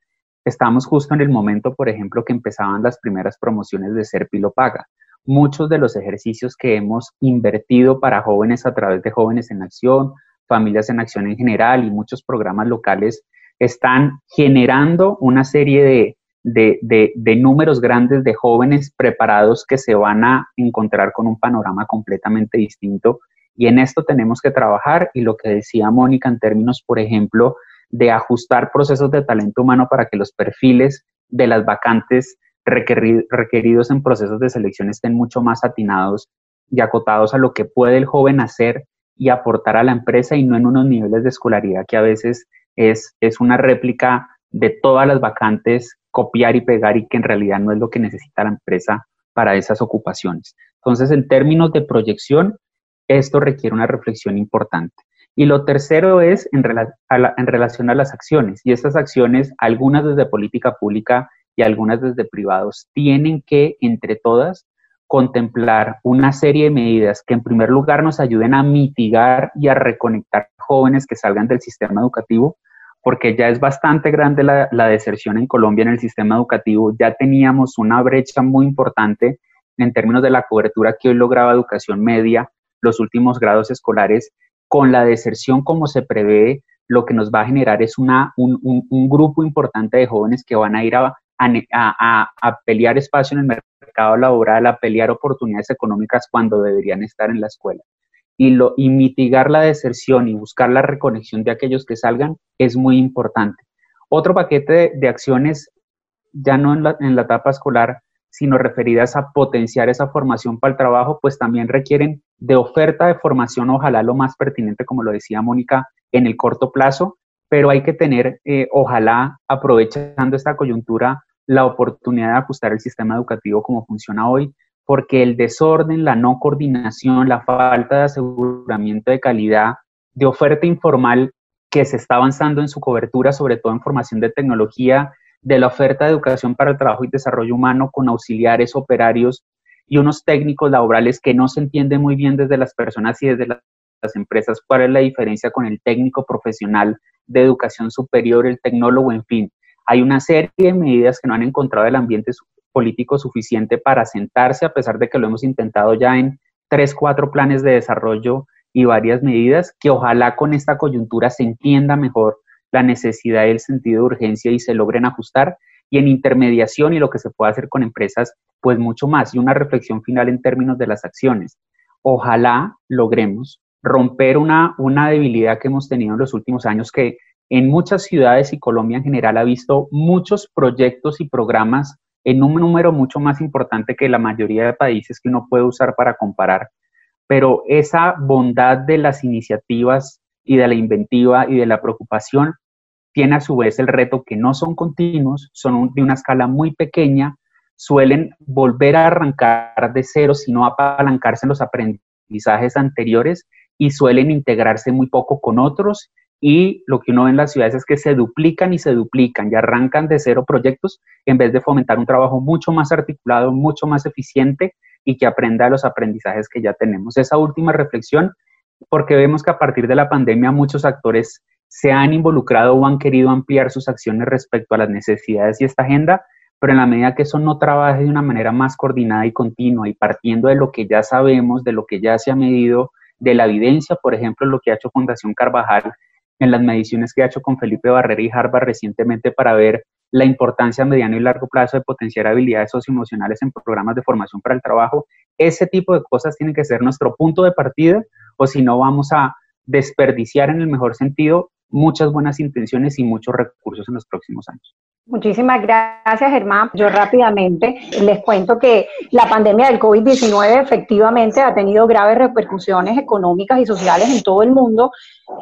Estamos 0.44 0.86
justo 0.86 1.14
en 1.14 1.20
el 1.20 1.28
momento, 1.28 1.74
por 1.74 1.88
ejemplo, 1.88 2.24
que 2.24 2.32
empezaban 2.32 2.82
las 2.82 2.98
primeras 2.98 3.36
promociones 3.38 3.94
de 3.94 4.04
Serpilo 4.04 4.52
Paga. 4.52 4.86
Muchos 5.24 5.68
de 5.68 5.78
los 5.78 5.96
ejercicios 5.96 6.56
que 6.56 6.76
hemos 6.76 7.10
invertido 7.20 8.00
para 8.00 8.22
jóvenes 8.22 8.64
a 8.64 8.72
través 8.72 9.02
de 9.02 9.10
Jóvenes 9.10 9.50
en 9.50 9.62
Acción, 9.62 10.14
Familias 10.50 10.90
en 10.90 10.98
Acción 10.98 11.28
en 11.28 11.36
general 11.36 11.84
y 11.84 11.90
muchos 11.90 12.22
programas 12.24 12.66
locales 12.66 13.22
están 13.60 14.18
generando 14.26 15.16
una 15.20 15.44
serie 15.44 16.16
de, 16.42 16.78
de, 16.82 17.36
números 17.36 17.80
grandes 17.80 18.24
de 18.24 18.34
jóvenes 18.34 18.92
preparados 18.96 19.64
que 19.64 19.78
se 19.78 19.94
van 19.94 20.24
a 20.24 20.48
encontrar 20.56 21.12
con 21.12 21.28
un 21.28 21.38
panorama 21.38 21.86
completamente 21.86 22.58
distinto. 22.58 23.20
Y 23.54 23.68
en 23.68 23.78
esto 23.78 24.02
tenemos 24.04 24.40
que 24.40 24.50
trabajar 24.50 25.10
y 25.14 25.20
lo 25.20 25.36
que 25.36 25.50
decía 25.50 25.90
Mónica 25.90 26.28
en 26.28 26.40
términos, 26.40 26.82
por 26.84 26.98
ejemplo, 26.98 27.56
de 27.90 28.10
ajustar 28.10 28.70
procesos 28.72 29.10
de 29.12 29.22
talento 29.22 29.62
humano 29.62 29.86
para 29.88 30.06
que 30.06 30.16
los 30.16 30.32
perfiles 30.32 31.04
de 31.28 31.46
las 31.46 31.64
vacantes 31.64 32.38
requeridos 32.64 33.90
en 33.90 34.02
procesos 34.02 34.40
de 34.40 34.50
selección 34.50 34.90
estén 34.90 35.14
mucho 35.14 35.42
más 35.42 35.64
atinados 35.64 36.28
y 36.70 36.80
acotados 36.80 37.34
a 37.34 37.38
lo 37.38 37.52
que 37.52 37.64
puede 37.64 37.98
el 37.98 38.06
joven 38.06 38.40
hacer 38.40 38.84
y 39.20 39.28
aportar 39.28 39.76
a 39.76 39.84
la 39.84 39.92
empresa 39.92 40.34
y 40.34 40.44
no 40.44 40.56
en 40.56 40.64
unos 40.64 40.86
niveles 40.86 41.22
de 41.22 41.28
escolaridad 41.28 41.84
que 41.86 41.98
a 41.98 42.00
veces 42.00 42.48
es, 42.74 43.14
es 43.20 43.38
una 43.38 43.58
réplica 43.58 44.30
de 44.50 44.70
todas 44.82 45.06
las 45.06 45.20
vacantes, 45.20 45.98
copiar 46.10 46.56
y 46.56 46.62
pegar 46.62 46.96
y 46.96 47.06
que 47.06 47.18
en 47.18 47.24
realidad 47.24 47.60
no 47.60 47.70
es 47.70 47.78
lo 47.78 47.90
que 47.90 48.00
necesita 48.00 48.44
la 48.44 48.50
empresa 48.50 49.06
para 49.34 49.56
esas 49.56 49.82
ocupaciones. 49.82 50.56
Entonces, 50.76 51.10
en 51.10 51.28
términos 51.28 51.70
de 51.72 51.82
proyección, 51.82 52.56
esto 53.08 53.40
requiere 53.40 53.74
una 53.74 53.86
reflexión 53.86 54.38
importante. 54.38 54.96
Y 55.36 55.44
lo 55.44 55.66
tercero 55.66 56.22
es 56.22 56.48
en, 56.52 56.64
en 57.10 57.46
relación 57.46 57.90
a 57.90 57.94
las 57.94 58.14
acciones. 58.14 58.62
Y 58.64 58.72
estas 58.72 58.96
acciones, 58.96 59.52
algunas 59.58 60.02
desde 60.02 60.24
política 60.24 60.76
pública 60.80 61.28
y 61.56 61.62
algunas 61.62 62.00
desde 62.00 62.24
privados, 62.24 62.88
tienen 62.94 63.42
que, 63.46 63.76
entre 63.80 64.16
todas, 64.16 64.64
contemplar 65.10 65.98
una 66.04 66.30
serie 66.30 66.66
de 66.66 66.70
medidas 66.70 67.24
que 67.26 67.34
en 67.34 67.42
primer 67.42 67.68
lugar 67.68 68.04
nos 68.04 68.20
ayuden 68.20 68.54
a 68.54 68.62
mitigar 68.62 69.50
y 69.56 69.66
a 69.66 69.74
reconectar 69.74 70.50
jóvenes 70.56 71.04
que 71.04 71.16
salgan 71.16 71.48
del 71.48 71.60
sistema 71.60 72.00
educativo, 72.00 72.58
porque 73.02 73.36
ya 73.36 73.48
es 73.48 73.58
bastante 73.58 74.12
grande 74.12 74.44
la, 74.44 74.86
deserción 74.86 75.36
en 75.36 75.48
Colombia 75.48 75.82
en 75.82 75.88
el 75.88 75.98
sistema 75.98 76.36
educativo, 76.36 76.94
ya 76.96 77.12
teníamos 77.14 77.76
una 77.76 78.00
brecha 78.02 78.40
muy 78.40 78.66
importante 78.66 79.40
en 79.78 79.92
términos 79.92 80.22
de 80.22 80.30
la 80.30 80.46
cobertura 80.48 80.94
que 80.96 81.08
hoy 81.08 81.14
lograba 81.14 81.54
educación 81.54 82.04
media, 82.04 82.48
los 82.80 83.00
últimos 83.00 83.40
grados 83.40 83.72
escolares, 83.72 84.30
con 84.68 84.92
la 84.92 85.04
deserción 85.04 85.64
como 85.64 85.88
se 85.88 86.02
prevé, 86.02 86.62
lo 86.86 87.04
que 87.04 87.14
nos 87.14 87.32
va 87.32 87.40
a 87.40 87.46
generar 87.46 87.82
es 87.82 87.98
una, 87.98 88.32
un, 88.36 88.60
un, 88.62 89.08
grupo 89.08 89.42
importante 89.42 89.96
de 89.96 90.06
jóvenes 90.06 90.44
que 90.46 90.54
van 90.54 90.76
a 90.76 90.84
ir 90.84 90.94
a, 90.94 91.16
a, 91.72 92.30
a, 92.40 92.58
pelear 92.64 92.98
espacio 92.98 93.38
en 93.38 93.50
el 93.50 93.60
mercado 93.80 94.16
laboral, 94.16 94.66
a 94.66 94.76
pelear 94.76 95.10
oportunidades 95.10 95.70
económicas 95.70 96.28
cuando 96.30 96.62
deberían 96.62 97.02
estar 97.02 97.30
en 97.30 97.40
la 97.40 97.46
escuela. 97.46 97.82
Y, 98.36 98.50
lo, 98.50 98.74
y 98.76 98.88
mitigar 98.88 99.50
la 99.50 99.60
deserción 99.60 100.28
y 100.28 100.34
buscar 100.34 100.70
la 100.70 100.82
reconexión 100.82 101.44
de 101.44 101.50
aquellos 101.50 101.84
que 101.84 101.96
salgan 101.96 102.36
es 102.58 102.76
muy 102.76 102.98
importante. 102.98 103.62
Otro 104.08 104.34
paquete 104.34 104.72
de, 104.72 104.92
de 104.94 105.08
acciones, 105.08 105.70
ya 106.32 106.56
no 106.56 106.72
en 106.72 106.82
la, 106.82 106.96
en 107.00 107.16
la 107.16 107.22
etapa 107.22 107.50
escolar, 107.50 108.00
sino 108.30 108.56
referidas 108.58 109.16
a 109.16 109.32
potenciar 109.32 109.88
esa 109.88 110.08
formación 110.08 110.58
para 110.58 110.72
el 110.72 110.78
trabajo, 110.78 111.18
pues 111.20 111.38
también 111.38 111.68
requieren 111.68 112.22
de 112.38 112.56
oferta 112.56 113.06
de 113.06 113.16
formación, 113.16 113.70
ojalá 113.70 114.02
lo 114.02 114.14
más 114.14 114.36
pertinente, 114.36 114.84
como 114.84 115.02
lo 115.02 115.12
decía 115.12 115.42
Mónica, 115.42 115.88
en 116.12 116.26
el 116.26 116.36
corto 116.36 116.70
plazo, 116.70 117.18
pero 117.48 117.68
hay 117.68 117.82
que 117.82 117.92
tener, 117.92 118.40
eh, 118.44 118.68
ojalá, 118.70 119.38
aprovechando 119.48 120.36
esta 120.36 120.56
coyuntura, 120.56 121.24
la 121.46 121.64
oportunidad 121.66 122.32
de 122.32 122.38
ajustar 122.38 122.72
el 122.72 122.80
sistema 122.80 123.16
educativo 123.16 123.62
como 123.62 123.84
funciona 123.84 124.28
hoy, 124.28 124.54
porque 124.84 125.22
el 125.22 125.36
desorden, 125.36 126.04
la 126.04 126.16
no 126.16 126.38
coordinación, 126.40 127.28
la 127.28 127.42
falta 127.42 127.96
de 127.96 128.02
aseguramiento 128.02 129.10
de 129.10 129.20
calidad, 129.20 129.74
de 130.14 130.26
oferta 130.26 130.66
informal 130.66 131.32
que 131.70 131.84
se 131.84 131.96
está 131.96 132.16
avanzando 132.16 132.60
en 132.60 132.68
su 132.68 132.80
cobertura, 132.80 133.32
sobre 133.32 133.56
todo 133.56 133.72
en 133.72 133.80
formación 133.80 134.20
de 134.20 134.30
tecnología, 134.30 135.12
de 135.42 135.58
la 135.58 135.68
oferta 135.68 136.04
de 136.04 136.10
educación 136.10 136.54
para 136.54 136.72
el 136.72 136.76
trabajo 136.76 137.04
y 137.04 137.08
desarrollo 137.08 137.54
humano 137.54 137.90
con 137.92 138.08
auxiliares, 138.08 138.76
operarios 138.76 139.44
y 139.86 139.98
unos 139.98 140.24
técnicos 140.24 140.70
laborales 140.70 141.20
que 141.20 141.34
no 141.34 141.48
se 141.48 141.60
entiende 141.60 141.98
muy 141.98 142.16
bien 142.16 142.36
desde 142.36 142.56
las 142.56 142.74
personas 142.74 143.22
y 143.22 143.28
desde 143.28 143.46
las 143.46 144.16
empresas 144.16 144.60
cuál 144.66 144.82
es 144.82 144.90
la 144.90 145.00
diferencia 145.00 145.50
con 145.50 145.66
el 145.66 145.80
técnico 145.82 146.24
profesional 146.26 146.98
de 147.26 147.42
educación 147.42 147.90
superior, 147.90 148.46
el 148.46 148.60
tecnólogo, 148.60 149.12
en 149.12 149.24
fin. 149.24 149.52
Hay 149.90 150.02
una 150.02 150.20
serie 150.20 150.52
de 150.56 150.72
medidas 150.72 151.18
que 151.20 151.26
no 151.26 151.34
han 151.34 151.42
encontrado 151.42 151.84
el 151.84 151.96
ambiente 151.96 152.30
político 152.70 153.18
suficiente 153.18 153.76
para 153.76 154.04
sentarse, 154.04 154.64
a 154.64 154.72
pesar 154.72 155.00
de 155.00 155.08
que 155.08 155.18
lo 155.18 155.26
hemos 155.26 155.42
intentado 155.42 155.94
ya 155.94 156.16
en 156.16 156.38
tres, 156.68 156.94
cuatro 156.94 157.32
planes 157.32 157.64
de 157.64 157.72
desarrollo 157.72 158.46
y 158.72 158.84
varias 158.84 159.20
medidas, 159.20 159.74
que 159.80 159.90
ojalá 159.90 160.36
con 160.36 160.54
esta 160.54 160.78
coyuntura 160.78 161.28
se 161.28 161.42
entienda 161.42 161.96
mejor 161.96 162.38
la 162.70 162.84
necesidad 162.84 163.46
y 163.46 163.50
el 163.50 163.58
sentido 163.58 164.02
de 164.02 164.14
urgencia 164.14 164.52
y 164.52 164.60
se 164.60 164.74
logren 164.74 165.06
ajustar. 165.06 165.58
Y 165.90 165.98
en 165.98 166.06
intermediación 166.06 166.94
y 166.94 167.00
lo 167.00 167.10
que 167.10 167.18
se 167.18 167.30
puede 167.30 167.50
hacer 167.50 167.68
con 167.68 167.82
empresas, 167.82 168.32
pues 168.60 168.78
mucho 168.78 169.08
más. 169.08 169.34
Y 169.34 169.40
una 169.40 169.54
reflexión 169.54 170.04
final 170.04 170.28
en 170.28 170.40
términos 170.40 170.78
de 170.78 170.86
las 170.86 171.04
acciones. 171.04 171.58
Ojalá 172.02 172.76
logremos 172.86 173.60
romper 173.82 174.38
una, 174.38 174.76
una 174.78 175.10
debilidad 175.10 175.58
que 175.58 175.66
hemos 175.66 175.88
tenido 175.88 176.12
en 176.12 176.20
los 176.20 176.32
últimos 176.32 176.64
años 176.64 176.92
que 176.92 177.18
en 177.50 177.68
muchas 177.68 178.04
ciudades 178.04 178.52
y 178.52 178.60
Colombia 178.60 178.98
en 178.98 179.04
general 179.04 179.36
ha 179.36 179.44
visto 179.44 179.88
muchos 179.90 180.48
proyectos 180.54 181.20
y 181.20 181.28
programas 181.28 181.98
en 182.24 182.44
un 182.44 182.54
número 182.54 182.92
mucho 182.92 183.18
más 183.18 183.40
importante 183.40 183.96
que 183.96 184.08
la 184.08 184.18
mayoría 184.18 184.66
de 184.66 184.72
países 184.72 185.20
que 185.20 185.28
uno 185.28 185.46
puede 185.50 185.64
usar 185.64 185.94
para 185.96 186.14
comparar. 186.14 186.70
Pero 187.26 187.62
esa 187.66 188.14
bondad 188.18 188.78
de 188.78 188.98
las 188.98 189.24
iniciativas 189.24 190.20
y 190.44 190.56
de 190.56 190.68
la 190.68 190.74
inventiva 190.74 191.48
y 191.48 191.56
de 191.56 191.66
la 191.66 191.82
preocupación 191.82 192.54
tiene 193.12 193.36
a 193.36 193.40
su 193.40 193.56
vez 193.56 193.80
el 193.80 193.88
reto 193.88 194.22
que 194.22 194.36
no 194.36 194.54
son 194.54 194.76
continuos, 194.76 195.50
son 195.52 195.92
de 195.94 196.02
una 196.02 196.14
escala 196.14 196.46
muy 196.46 196.72
pequeña, 196.72 197.34
suelen 197.74 198.30
volver 198.38 198.94
a 198.94 199.08
arrancar 199.08 199.92
de 199.92 200.04
cero, 200.04 200.34
sino 200.34 200.66
apalancarse 200.66 201.46
en 201.46 201.48
los 201.48 201.60
aprendizajes 201.60 202.76
anteriores 202.76 203.48
y 203.76 203.90
suelen 203.90 204.30
integrarse 204.30 204.92
muy 204.92 205.08
poco 205.08 205.40
con 205.40 205.58
otros 205.58 206.12
y 206.40 206.82
lo 206.86 207.00
que 207.00 207.12
uno 207.12 207.24
ve 207.24 207.30
en 207.30 207.36
las 207.36 207.52
ciudades 207.52 207.74
es 207.74 207.84
que 207.84 207.98
se 207.98 208.14
duplican 208.14 208.72
y 208.72 208.78
se 208.78 208.92
duplican 208.92 209.50
y 209.52 209.54
arrancan 209.54 210.08
de 210.08 210.18
cero 210.18 210.44
proyectos 210.46 211.00
en 211.26 211.36
vez 211.36 211.52
de 211.52 211.60
fomentar 211.60 211.98
un 211.98 212.06
trabajo 212.06 212.40
mucho 212.40 212.72
más 212.72 212.90
articulado, 212.92 213.52
mucho 213.52 213.86
más 213.86 214.06
eficiente 214.06 214.74
y 215.04 215.18
que 215.18 215.26
aprenda 215.26 215.68
los 215.68 215.84
aprendizajes 215.84 216.48
que 216.48 216.62
ya 216.62 216.72
tenemos. 216.72 217.16
Esa 217.18 217.36
última 217.36 217.72
reflexión, 217.72 218.32
porque 218.88 219.16
vemos 219.16 219.42
que 219.42 219.50
a 219.50 219.58
partir 219.58 219.86
de 219.86 219.94
la 219.94 220.08
pandemia 220.08 220.50
muchos 220.50 220.86
actores 220.86 221.42
se 221.68 221.92
han 221.92 222.14
involucrado 222.14 222.74
o 222.74 222.86
han 222.86 222.98
querido 222.98 223.28
ampliar 223.28 223.70
sus 223.70 223.88
acciones 223.88 224.26
respecto 224.26 224.74
a 224.74 224.78
las 224.78 224.88
necesidades 224.88 225.60
y 225.60 225.64
esta 225.64 225.82
agenda, 225.82 226.24
pero 226.58 226.72
en 226.72 226.78
la 226.78 226.86
medida 226.86 227.14
que 227.14 227.22
eso 227.22 227.38
no 227.38 227.58
trabaje 227.58 228.02
de 228.02 228.08
una 228.08 228.22
manera 228.22 228.50
más 228.50 228.76
coordinada 228.76 229.26
y 229.26 229.32
continua 229.32 229.88
y 229.88 229.94
partiendo 229.94 230.48
de 230.48 230.56
lo 230.56 230.72
que 230.72 230.86
ya 230.86 231.02
sabemos, 231.02 231.64
de 231.64 231.72
lo 231.72 231.84
que 231.86 232.00
ya 232.00 232.18
se 232.18 232.30
ha 232.30 232.36
medido, 232.36 232.92
de 233.18 233.34
la 233.34 233.44
evidencia, 233.44 233.96
por 233.96 234.14
ejemplo, 234.14 234.46
lo 234.46 234.60
que 234.60 234.70
ha 234.70 234.74
hecho 234.74 234.90
Fundación 234.90 235.34
Carvajal 235.34 235.92
en 236.40 236.50
las 236.50 236.62
mediciones 236.62 237.14
que 237.14 237.22
ha 237.22 237.26
hecho 237.26 237.40
con 237.40 237.58
Felipe 237.58 237.90
Barrera 237.90 238.20
y 238.20 238.30
Harvard 238.32 238.64
recientemente 238.64 239.30
para 239.30 239.54
ver 239.54 239.84
la 240.10 240.24
importancia 240.24 240.82
a 240.82 240.86
mediano 240.86 241.16
y 241.16 241.20
largo 241.20 241.46
plazo 241.46 241.76
de 241.76 241.84
potenciar 241.84 242.26
habilidades 242.26 242.70
socioemocionales 242.72 243.40
en 243.42 243.52
programas 243.52 243.94
de 243.94 244.02
formación 244.02 244.40
para 244.40 244.56
el 244.56 244.62
trabajo. 244.62 245.06
Ese 245.38 245.66
tipo 245.66 245.94
de 245.94 246.02
cosas 246.02 246.36
tienen 246.36 246.54
que 246.54 246.64
ser 246.64 246.82
nuestro 246.82 247.14
punto 247.14 247.44
de 247.44 247.52
partida 247.52 248.02
o 248.36 248.46
si 248.46 248.62
no 248.62 248.78
vamos 248.78 249.12
a 249.12 249.36
desperdiciar 249.64 250.50
en 250.50 250.62
el 250.62 250.66
mejor 250.66 250.96
sentido 250.96 251.50
muchas 251.70 252.12
buenas 252.12 252.40
intenciones 252.40 252.98
y 252.98 253.04
muchos 253.04 253.34
recursos 253.34 253.88
en 253.88 253.94
los 253.94 254.06
próximos 254.06 254.48
años. 254.48 254.74
Muchísimas 255.06 255.60
gracias, 255.62 256.30
Germán. 256.30 256.70
Yo 256.74 256.88
rápidamente 256.88 257.80
les 258.00 258.20
cuento 258.20 258.58
que 258.58 258.88
la 259.10 259.28
pandemia 259.28 259.66
del 259.66 259.80
COVID-19 259.80 260.62
efectivamente 260.62 261.40
ha 261.40 261.52
tenido 261.52 261.86
graves 261.86 262.18
repercusiones 262.18 262.96
económicas 262.96 263.58
y 263.58 263.66
sociales 263.66 264.08
en 264.08 264.22
todo 264.22 264.42
el 264.42 264.52
mundo, 264.52 264.92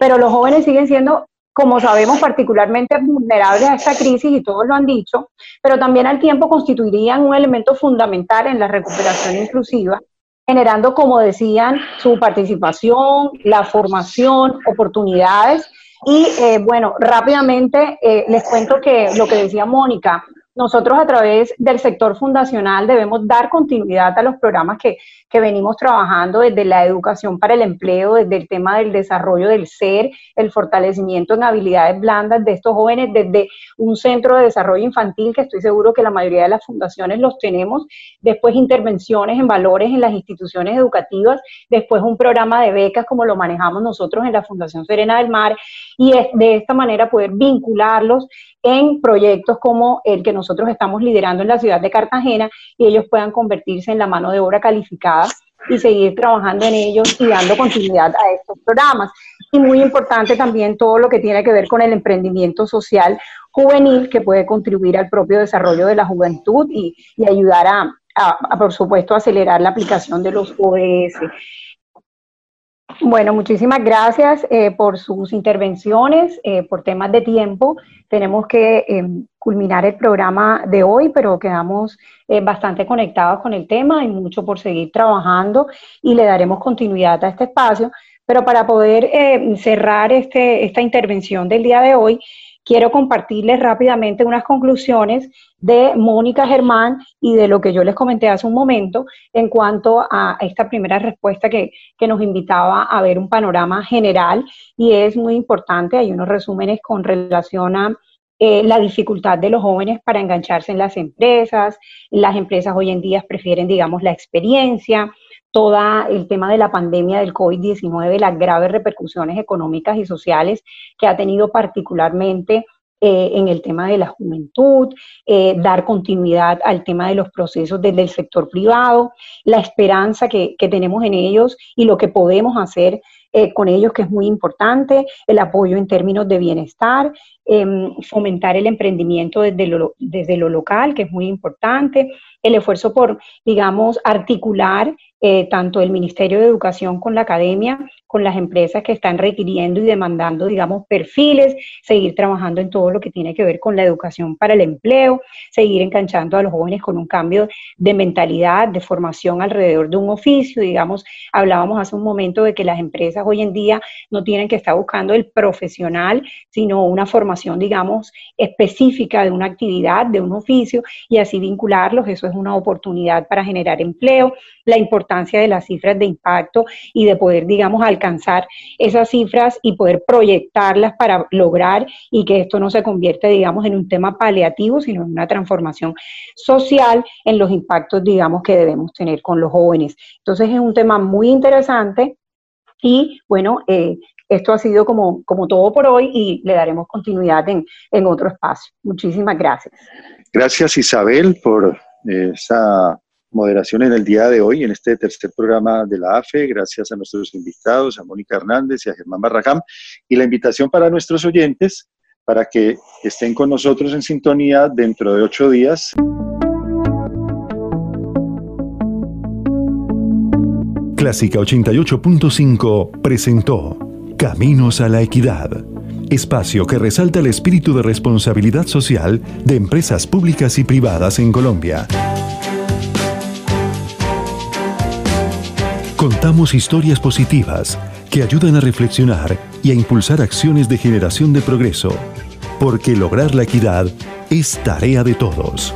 pero 0.01 0.17
los 0.17 0.33
jóvenes 0.33 0.64
siguen 0.64 0.87
siendo, 0.87 1.27
como 1.53 1.81
sabemos, 1.81 2.19
particularmente 2.19 2.97
vulnerables 3.03 3.69
a 3.69 3.75
esta 3.75 3.95
crisis 3.95 4.31
y 4.31 4.43
todos 4.43 4.67
lo 4.67 4.75
han 4.75 4.87
dicho, 4.87 5.31
pero 5.62 5.79
también 5.79 6.07
al 6.07 6.19
tiempo 6.19 6.49
constituirían 6.49 7.23
un 7.23 7.35
elemento 7.35 7.75
fundamental 7.75 8.47
en 8.47 8.59
la 8.59 8.69
recuperación 8.69 9.37
inclusiva 9.37 10.01
generando, 10.47 10.95
como 10.95 11.19
decían, 11.19 11.79
su 11.99 12.19
participación, 12.19 13.33
la 13.45 13.64
formación, 13.64 14.61
oportunidades 14.64 15.71
y 16.07 16.27
eh, 16.39 16.59
bueno, 16.59 16.95
rápidamente 16.99 17.99
eh, 18.01 18.25
les 18.29 18.45
cuento 18.45 18.81
que 18.81 19.11
lo 19.17 19.27
que 19.27 19.43
decía 19.43 19.67
Mónica, 19.67 20.25
nosotros 20.59 20.99
a 20.99 21.07
través 21.07 21.55
del 21.57 21.79
sector 21.79 22.16
fundacional 22.16 22.88
debemos 22.88 23.25
dar 23.29 23.49
continuidad 23.49 24.18
a 24.18 24.23
los 24.25 24.35
programas 24.40 24.77
que, 24.77 24.97
que, 25.31 25.38
venimos 25.38 25.77
trabajando 25.77 26.40
desde 26.40 26.64
la 26.64 26.85
educación 26.85 27.38
para 27.38 27.55
el 27.55 27.62
empleo, 27.62 28.14
desde 28.14 28.37
el 28.37 28.49
tema 28.49 28.79
del 28.79 28.90
desarrollo 28.90 29.49
del 29.49 29.68
ser, 29.68 30.11
el 30.35 30.51
fortalecimiento 30.51 31.35
en 31.35 31.44
habilidades 31.44 32.01
blandas 32.01 32.44
de 32.44 32.55
estos 32.55 32.75
jóvenes, 32.75 33.11
desde 33.12 33.49
un 33.77 33.94
centro 33.94 34.37
de 34.37 34.47
desarrollo 34.47 34.85
infantil, 34.85 35.33
que 35.33 35.42
estoy 35.42 35.61
seguro 35.61 35.92
que 35.92 36.03
la 36.03 36.11
mayoría 36.11 36.42
de 36.42 36.49
las 36.49 36.66
fundaciones 36.66 37.21
los 37.21 37.38
tenemos, 37.38 37.87
después 38.21 38.57
intervenciones 38.57 39.38
en 39.38 39.47
valores 39.47 39.90
en 39.90 40.01
las 40.01 40.12
instituciones 40.12 40.77
educativas, 40.77 41.40
después 41.71 42.03
un 42.03 42.16
programa 42.16 42.62
de 42.62 42.73
becas 42.73 43.07
como 43.07 43.25
lo 43.25 43.37
manejamos 43.37 43.81
nosotros 43.81 44.27
en 44.27 44.33
la 44.33 44.42
Fundación 44.42 44.85
Serena 44.85 45.18
del 45.18 45.29
Mar, 45.29 45.57
y 45.97 46.12
de 46.33 46.57
esta 46.57 46.75
manera 46.75 47.09
poder 47.09 47.31
vincularlos 47.33 48.27
en 48.62 49.01
proyectos 49.01 49.59
como 49.61 50.01
el 50.05 50.23
que 50.23 50.33
nosotros 50.33 50.68
estamos 50.68 51.03
liderando 51.03 51.42
en 51.42 51.49
la 51.49 51.59
ciudad 51.59 51.81
de 51.81 51.90
Cartagena 51.90 52.51
y 52.77 52.87
ellos 52.87 53.07
puedan 53.11 53.31
convertirse 53.31 53.92
en 53.92 53.99
la 53.99 54.07
mano 54.07 54.31
de 54.31 54.40
obra 54.40 54.61
calificada 54.61 55.29
y 55.68 55.79
seguir 55.79 56.14
trabajando 56.14 56.64
en 56.64 56.75
ellos 56.75 57.21
y 57.21 57.27
dando 57.27 57.57
continuidad 57.57 58.14
a 58.14 58.33
estos 58.35 58.59
programas. 58.64 59.11
Y 59.53 59.59
muy 59.59 59.83
importante 59.83 60.37
también 60.37 60.77
todo 60.77 60.99
lo 60.99 61.09
que 61.09 61.18
tiene 61.18 61.42
que 61.44 61.53
ver 61.53 61.68
con 61.68 61.83
el 61.83 61.92
emprendimiento 61.92 62.66
social 62.66 63.18
juvenil 63.51 64.09
que 64.09 64.21
puede 64.21 64.47
contribuir 64.47 64.97
al 64.97 65.09
propio 65.09 65.38
desarrollo 65.38 65.87
de 65.87 65.94
la 65.94 66.05
juventud 66.05 66.66
y, 66.71 66.94
ayudar 67.27 67.66
a, 67.66 68.57
por 68.57 68.73
supuesto, 68.73 69.14
acelerar 69.14 69.61
la 69.61 69.71
aplicación 69.71 70.23
de 70.23 70.33
los 70.33 70.55
ODS. 70.59 71.18
Bueno, 73.01 73.33
muchísimas 73.33 73.79
gracias 73.85 74.45
eh, 74.51 74.73
por 74.73 74.99
sus 74.99 75.33
intervenciones, 75.33 76.41
eh, 76.43 76.65
por 76.65 76.83
temas 76.83 77.13
de 77.13 77.21
tiempo. 77.21 77.77
Tenemos 78.09 78.49
que 78.49 78.85
em, 78.89 79.27
culminar 79.39 79.85
el 79.85 79.95
programa 79.95 80.65
de 80.67 80.83
hoy, 80.83 81.11
pero 81.11 81.39
quedamos 81.39 81.97
eh, 82.27 82.41
bastante 82.41 82.87
conectados 82.87 83.41
con 83.41 83.55
el 83.55 83.69
tema, 83.69 84.01
hay 84.01 84.09
mucho 84.09 84.45
por 84.45 84.59
seguir 84.59 84.91
trabajando 84.91 85.69
y 86.03 86.15
le 86.15 86.25
daremos 86.25 86.59
continuidad 86.59 87.23
a 87.25 87.29
este 87.29 87.45
espacio. 87.45 87.93
Pero 88.27 88.45
para 88.45 88.67
poder 88.67 89.09
cerrar 89.57 90.13
este, 90.13 90.67
esta 90.67 90.83
intervención 90.83 91.49
del 91.49 91.63
día 91.63 91.81
de 91.81 91.95
hoy, 91.95 92.21
quiero 92.69 92.91
compartirles 92.91 93.61
rápidamente 93.61 94.27
unas 94.27 94.45
conclusiones 94.45 95.31
de 95.57 95.95
Mónica 95.97 96.47
Germán 96.47 96.99
y 97.19 97.35
de 97.35 97.49
lo 97.49 97.63
que 97.63 97.73
yo 97.73 97.83
les 97.83 97.95
comenté 97.95 98.29
hace 98.29 98.47
un 98.47 98.53
momento 98.53 99.07
en 99.33 99.49
cuanto 99.49 100.07
a 100.09 100.37
esta 100.39 100.69
primera 100.69 100.99
respuesta 100.99 101.49
que, 101.49 101.71
nos 102.07 102.21
invitaba 102.21 102.83
a 102.83 103.01
ver 103.01 103.19
un 103.19 103.31
panorama 103.31 103.83
general. 103.83 104.45
Y 104.77 104.93
es 104.93 105.17
muy 105.17 105.35
importante, 105.35 105.97
hay 105.97 106.13
unos 106.13 106.29
resúmenes 106.29 106.81
con 106.83 107.03
relación 107.05 107.75
a 107.75 107.97
eh, 108.39 108.63
la 108.63 108.79
dificultad 108.79 109.39
de 109.39 109.49
los 109.49 109.63
jóvenes 109.63 110.01
para 110.05 110.21
engancharse 110.21 110.73
en 110.73 110.79
las 110.79 110.97
empresas, 110.99 111.79
las 112.11 112.37
empresas 112.37 112.75
hoy 112.77 112.91
en 112.91 113.01
día 113.01 113.25
prefieren, 113.27 113.67
digamos, 113.67 114.03
la 114.03 114.13
experiencia, 114.13 115.11
todo 115.51 115.79
el 116.09 116.29
tema 116.29 116.51
de 116.51 116.59
la 116.59 116.71
pandemia 116.71 117.21
del 117.21 117.35
COVID-19, 117.35 118.19
las 118.19 118.39
graves 118.39 118.71
repercusiones 118.71 119.39
económicas 119.39 119.97
y 119.97 120.07
sociales 120.07 120.63
que 120.99 121.07
ha 121.07 121.17
tenido 121.17 121.51
particularmente 121.51 122.67
eh, 123.01 123.31
en 123.35 123.47
el 123.47 123.63
tema 123.63 123.87
de 123.87 123.97
la 123.97 124.09
juventud, 124.09 124.93
eh, 125.25 125.55
dar 125.57 125.85
continuidad 125.85 126.59
al 126.65 126.83
tema 126.83 127.09
de 127.09 127.15
los 127.15 127.31
procesos 127.31 127.81
desde 127.81 128.03
el 128.03 128.09
sector 128.09 128.49
privado, 128.49 129.13
la 129.45 129.61
esperanza 129.61 130.29
que, 130.29 130.57
tenemos 130.59 131.05
en 131.05 131.15
ellos 131.15 131.57
y 131.77 131.85
lo 131.85 131.97
que 131.97 132.09
podemos 132.09 132.57
hacer 132.57 133.01
eh, 133.33 133.55
con 133.55 133.69
ellos, 133.69 133.93
que 133.93 134.03
es 134.03 134.11
muy 134.11 134.27
importante, 134.27 135.07
el 135.29 135.39
apoyo 135.39 135.77
en 135.77 135.87
términos 135.87 136.27
de 136.27 136.39
bienestar, 136.39 137.13
em, 137.45 137.95
fomentar 138.03 138.57
el 138.57 138.67
emprendimiento 138.67 139.43
desde 139.43 139.69
lo, 139.69 139.95
desde 139.99 140.37
lo 140.37 140.49
local, 140.49 140.95
que 140.95 141.03
es 141.03 141.13
muy 141.13 141.29
importante, 141.29 142.11
el 142.43 142.57
esfuerzo 142.57 142.93
por, 142.93 143.21
digamos, 143.45 144.01
articular 144.03 144.93
eh, 145.21 145.49
tanto 145.51 145.81
el 145.81 145.91
Ministerio 145.91 146.39
de 146.39 146.47
Educación 146.47 147.01
con 147.01 147.15
la 147.15 147.23
academia, 147.23 147.79
con 148.07 148.25
las 148.25 148.37
empresas 148.37 148.83
que 148.83 148.93
están 148.93 149.19
requiriendo 149.19 149.81
y 149.81 149.85
demandando, 149.85 150.47
digamos, 150.47 150.87
perfiles, 150.87 151.57
seguir 151.83 152.15
trabajando 152.15 152.61
en 152.61 152.71
todo 152.71 152.91
lo 152.91 153.01
que 153.01 153.11
tiene 153.11 153.35
que 153.35 153.45
ver 153.45 153.61
con 153.61 153.77
la 153.77 153.83
educación 153.83 154.37
para 154.37 154.55
el 154.55 154.61
empleo, 154.61 155.21
seguir 155.51 155.83
enganchando 155.83 156.37
a 156.37 156.43
los 156.43 156.53
jóvenes 156.53 156.81
con 156.81 156.97
un 156.97 157.07
cambio 157.07 157.49
de 157.77 157.95
mentalidad, 157.95 158.69
de 158.69 158.81
formación 158.81 159.43
alrededor 159.43 159.91
de 159.91 159.97
un 159.97 160.09
oficio, 160.09 160.63
digamos, 160.63 161.05
hablábamos 161.33 161.81
hace 161.81 161.97
un 161.97 162.03
momento 162.03 162.45
de 162.45 162.55
que 162.55 162.65
las 162.65 162.79
empresas 162.79 163.25
hoy 163.27 163.43
en 163.43 163.53
día 163.53 163.81
no 164.11 164.25
tienen 164.25 164.49
que 164.49 164.57
estar 164.57 164.75
buscando 164.75 165.15
el 165.15 165.27
profesional, 165.27 166.23
sino 166.49 166.85
una 166.85 167.07
formación, 167.07 167.59
digamos, 167.59 168.13
específica 168.37 169.25
de 169.25 169.31
una 169.31 169.47
actividad, 169.47 170.07
de 170.07 170.21
un 170.21 170.33
oficio, 170.33 170.83
y 171.09 171.19
así 171.19 171.39
vincularlos, 171.39 172.09
eso 172.09 172.27
es 172.27 172.35
una 172.35 172.57
oportunidad 172.57 173.29
para 173.29 173.45
generar 173.45 173.81
empleo, 173.81 174.33
la 174.69 174.77
importancia 174.77 175.41
de 175.41 175.49
las 175.49 175.65
cifras 175.65 175.99
de 175.99 176.05
impacto 176.05 176.67
y 176.93 177.07
de 177.07 177.17
poder, 177.17 177.47
digamos, 177.47 177.83
alcanzar 177.83 178.47
esas 178.77 179.09
cifras 179.09 179.59
y 179.63 179.77
poder 179.77 180.05
proyectarlas 180.07 180.93
para 180.99 181.27
lograr 181.31 181.87
y 182.11 182.27
que 182.27 182.41
esto 182.43 182.61
no 182.61 182.69
se 182.69 182.83
convierta, 182.83 183.29
digamos, 183.29 183.65
en 183.65 183.75
un 183.75 183.89
tema 183.89 184.19
paliativo, 184.19 184.83
sino 184.83 185.03
en 185.05 185.13
una 185.13 185.27
transformación 185.27 185.95
social 186.37 187.03
en 187.25 187.39
los 187.39 187.51
impactos, 187.51 188.05
digamos, 188.05 188.43
que 188.43 188.59
debemos 188.59 188.93
tener 188.93 189.23
con 189.23 189.41
los 189.41 189.51
jóvenes. 189.51 189.97
Entonces 190.19 190.51
es 190.51 190.61
un 190.61 190.75
tema 190.75 190.99
muy 190.99 191.31
interesante 191.31 192.19
y 192.83 193.21
bueno, 193.27 193.61
eh, 193.67 193.97
esto 194.29 194.53
ha 194.53 194.59
sido 194.59 194.85
como, 194.85 195.25
como 195.25 195.47
todo 195.47 195.73
por 195.73 195.87
hoy 195.87 196.11
y 196.13 196.43
le 196.45 196.53
daremos 196.53 196.87
continuidad 196.87 197.49
en, 197.49 197.65
en 197.91 198.07
otro 198.07 198.29
espacio. 198.29 198.71
Muchísimas 198.83 199.39
gracias. 199.39 199.75
Gracias 200.31 200.77
Isabel 200.77 201.39
por 201.43 201.75
eh, 202.07 202.33
esa 202.35 203.01
moderación 203.31 203.83
en 203.83 203.93
el 203.93 204.05
día 204.05 204.29
de 204.29 204.41
hoy, 204.41 204.64
en 204.64 204.71
este 204.71 204.97
tercer 204.97 205.31
programa 205.37 205.85
de 205.85 205.99
la 205.99 206.19
AFE. 206.19 206.47
Gracias 206.47 206.91
a 206.93 206.97
nuestros 206.97 207.35
invitados, 207.35 207.99
a 207.99 208.05
Mónica 208.05 208.37
Hernández 208.37 208.87
y 208.87 208.91
a 208.91 208.95
Germán 208.95 209.21
Barrajam. 209.21 209.61
Y 210.09 210.17
la 210.17 210.25
invitación 210.25 210.71
para 210.71 210.91
nuestros 210.91 211.25
oyentes 211.25 211.88
para 212.25 212.45
que 212.45 212.77
estén 213.03 213.33
con 213.33 213.49
nosotros 213.49 213.93
en 213.95 214.03
sintonía 214.03 214.69
dentro 214.69 215.14
de 215.14 215.23
ocho 215.23 215.49
días. 215.49 215.95
Clásica 220.95 221.38
88.5 221.38 223.01
presentó 223.01 223.79
Caminos 224.19 224.83
a 224.83 224.88
la 224.91 225.01
Equidad, 225.01 225.64
espacio 226.11 226.67
que 226.67 226.79
resalta 226.79 227.21
el 227.21 227.29
espíritu 227.29 227.73
de 227.73 227.83
responsabilidad 227.83 228.67
social 228.67 229.23
de 229.45 229.57
empresas 229.57 230.07
públicas 230.07 230.59
y 230.59 230.64
privadas 230.64 231.21
en 231.21 231.33
Colombia. 231.33 231.87
Contamos 235.99 236.55
historias 236.55 237.01
positivas 237.01 237.77
que 238.09 238.23
ayudan 238.23 238.55
a 238.55 238.61
reflexionar 238.61 239.37
y 239.65 239.73
a 239.73 239.75
impulsar 239.75 240.23
acciones 240.23 240.69
de 240.69 240.79
generación 240.79 241.33
de 241.33 241.41
progreso, 241.41 241.93
porque 242.61 242.95
lograr 242.95 243.35
la 243.35 243.43
equidad 243.43 243.87
es 244.31 244.61
tarea 244.63 245.03
de 245.03 245.15
todos. 245.15 245.75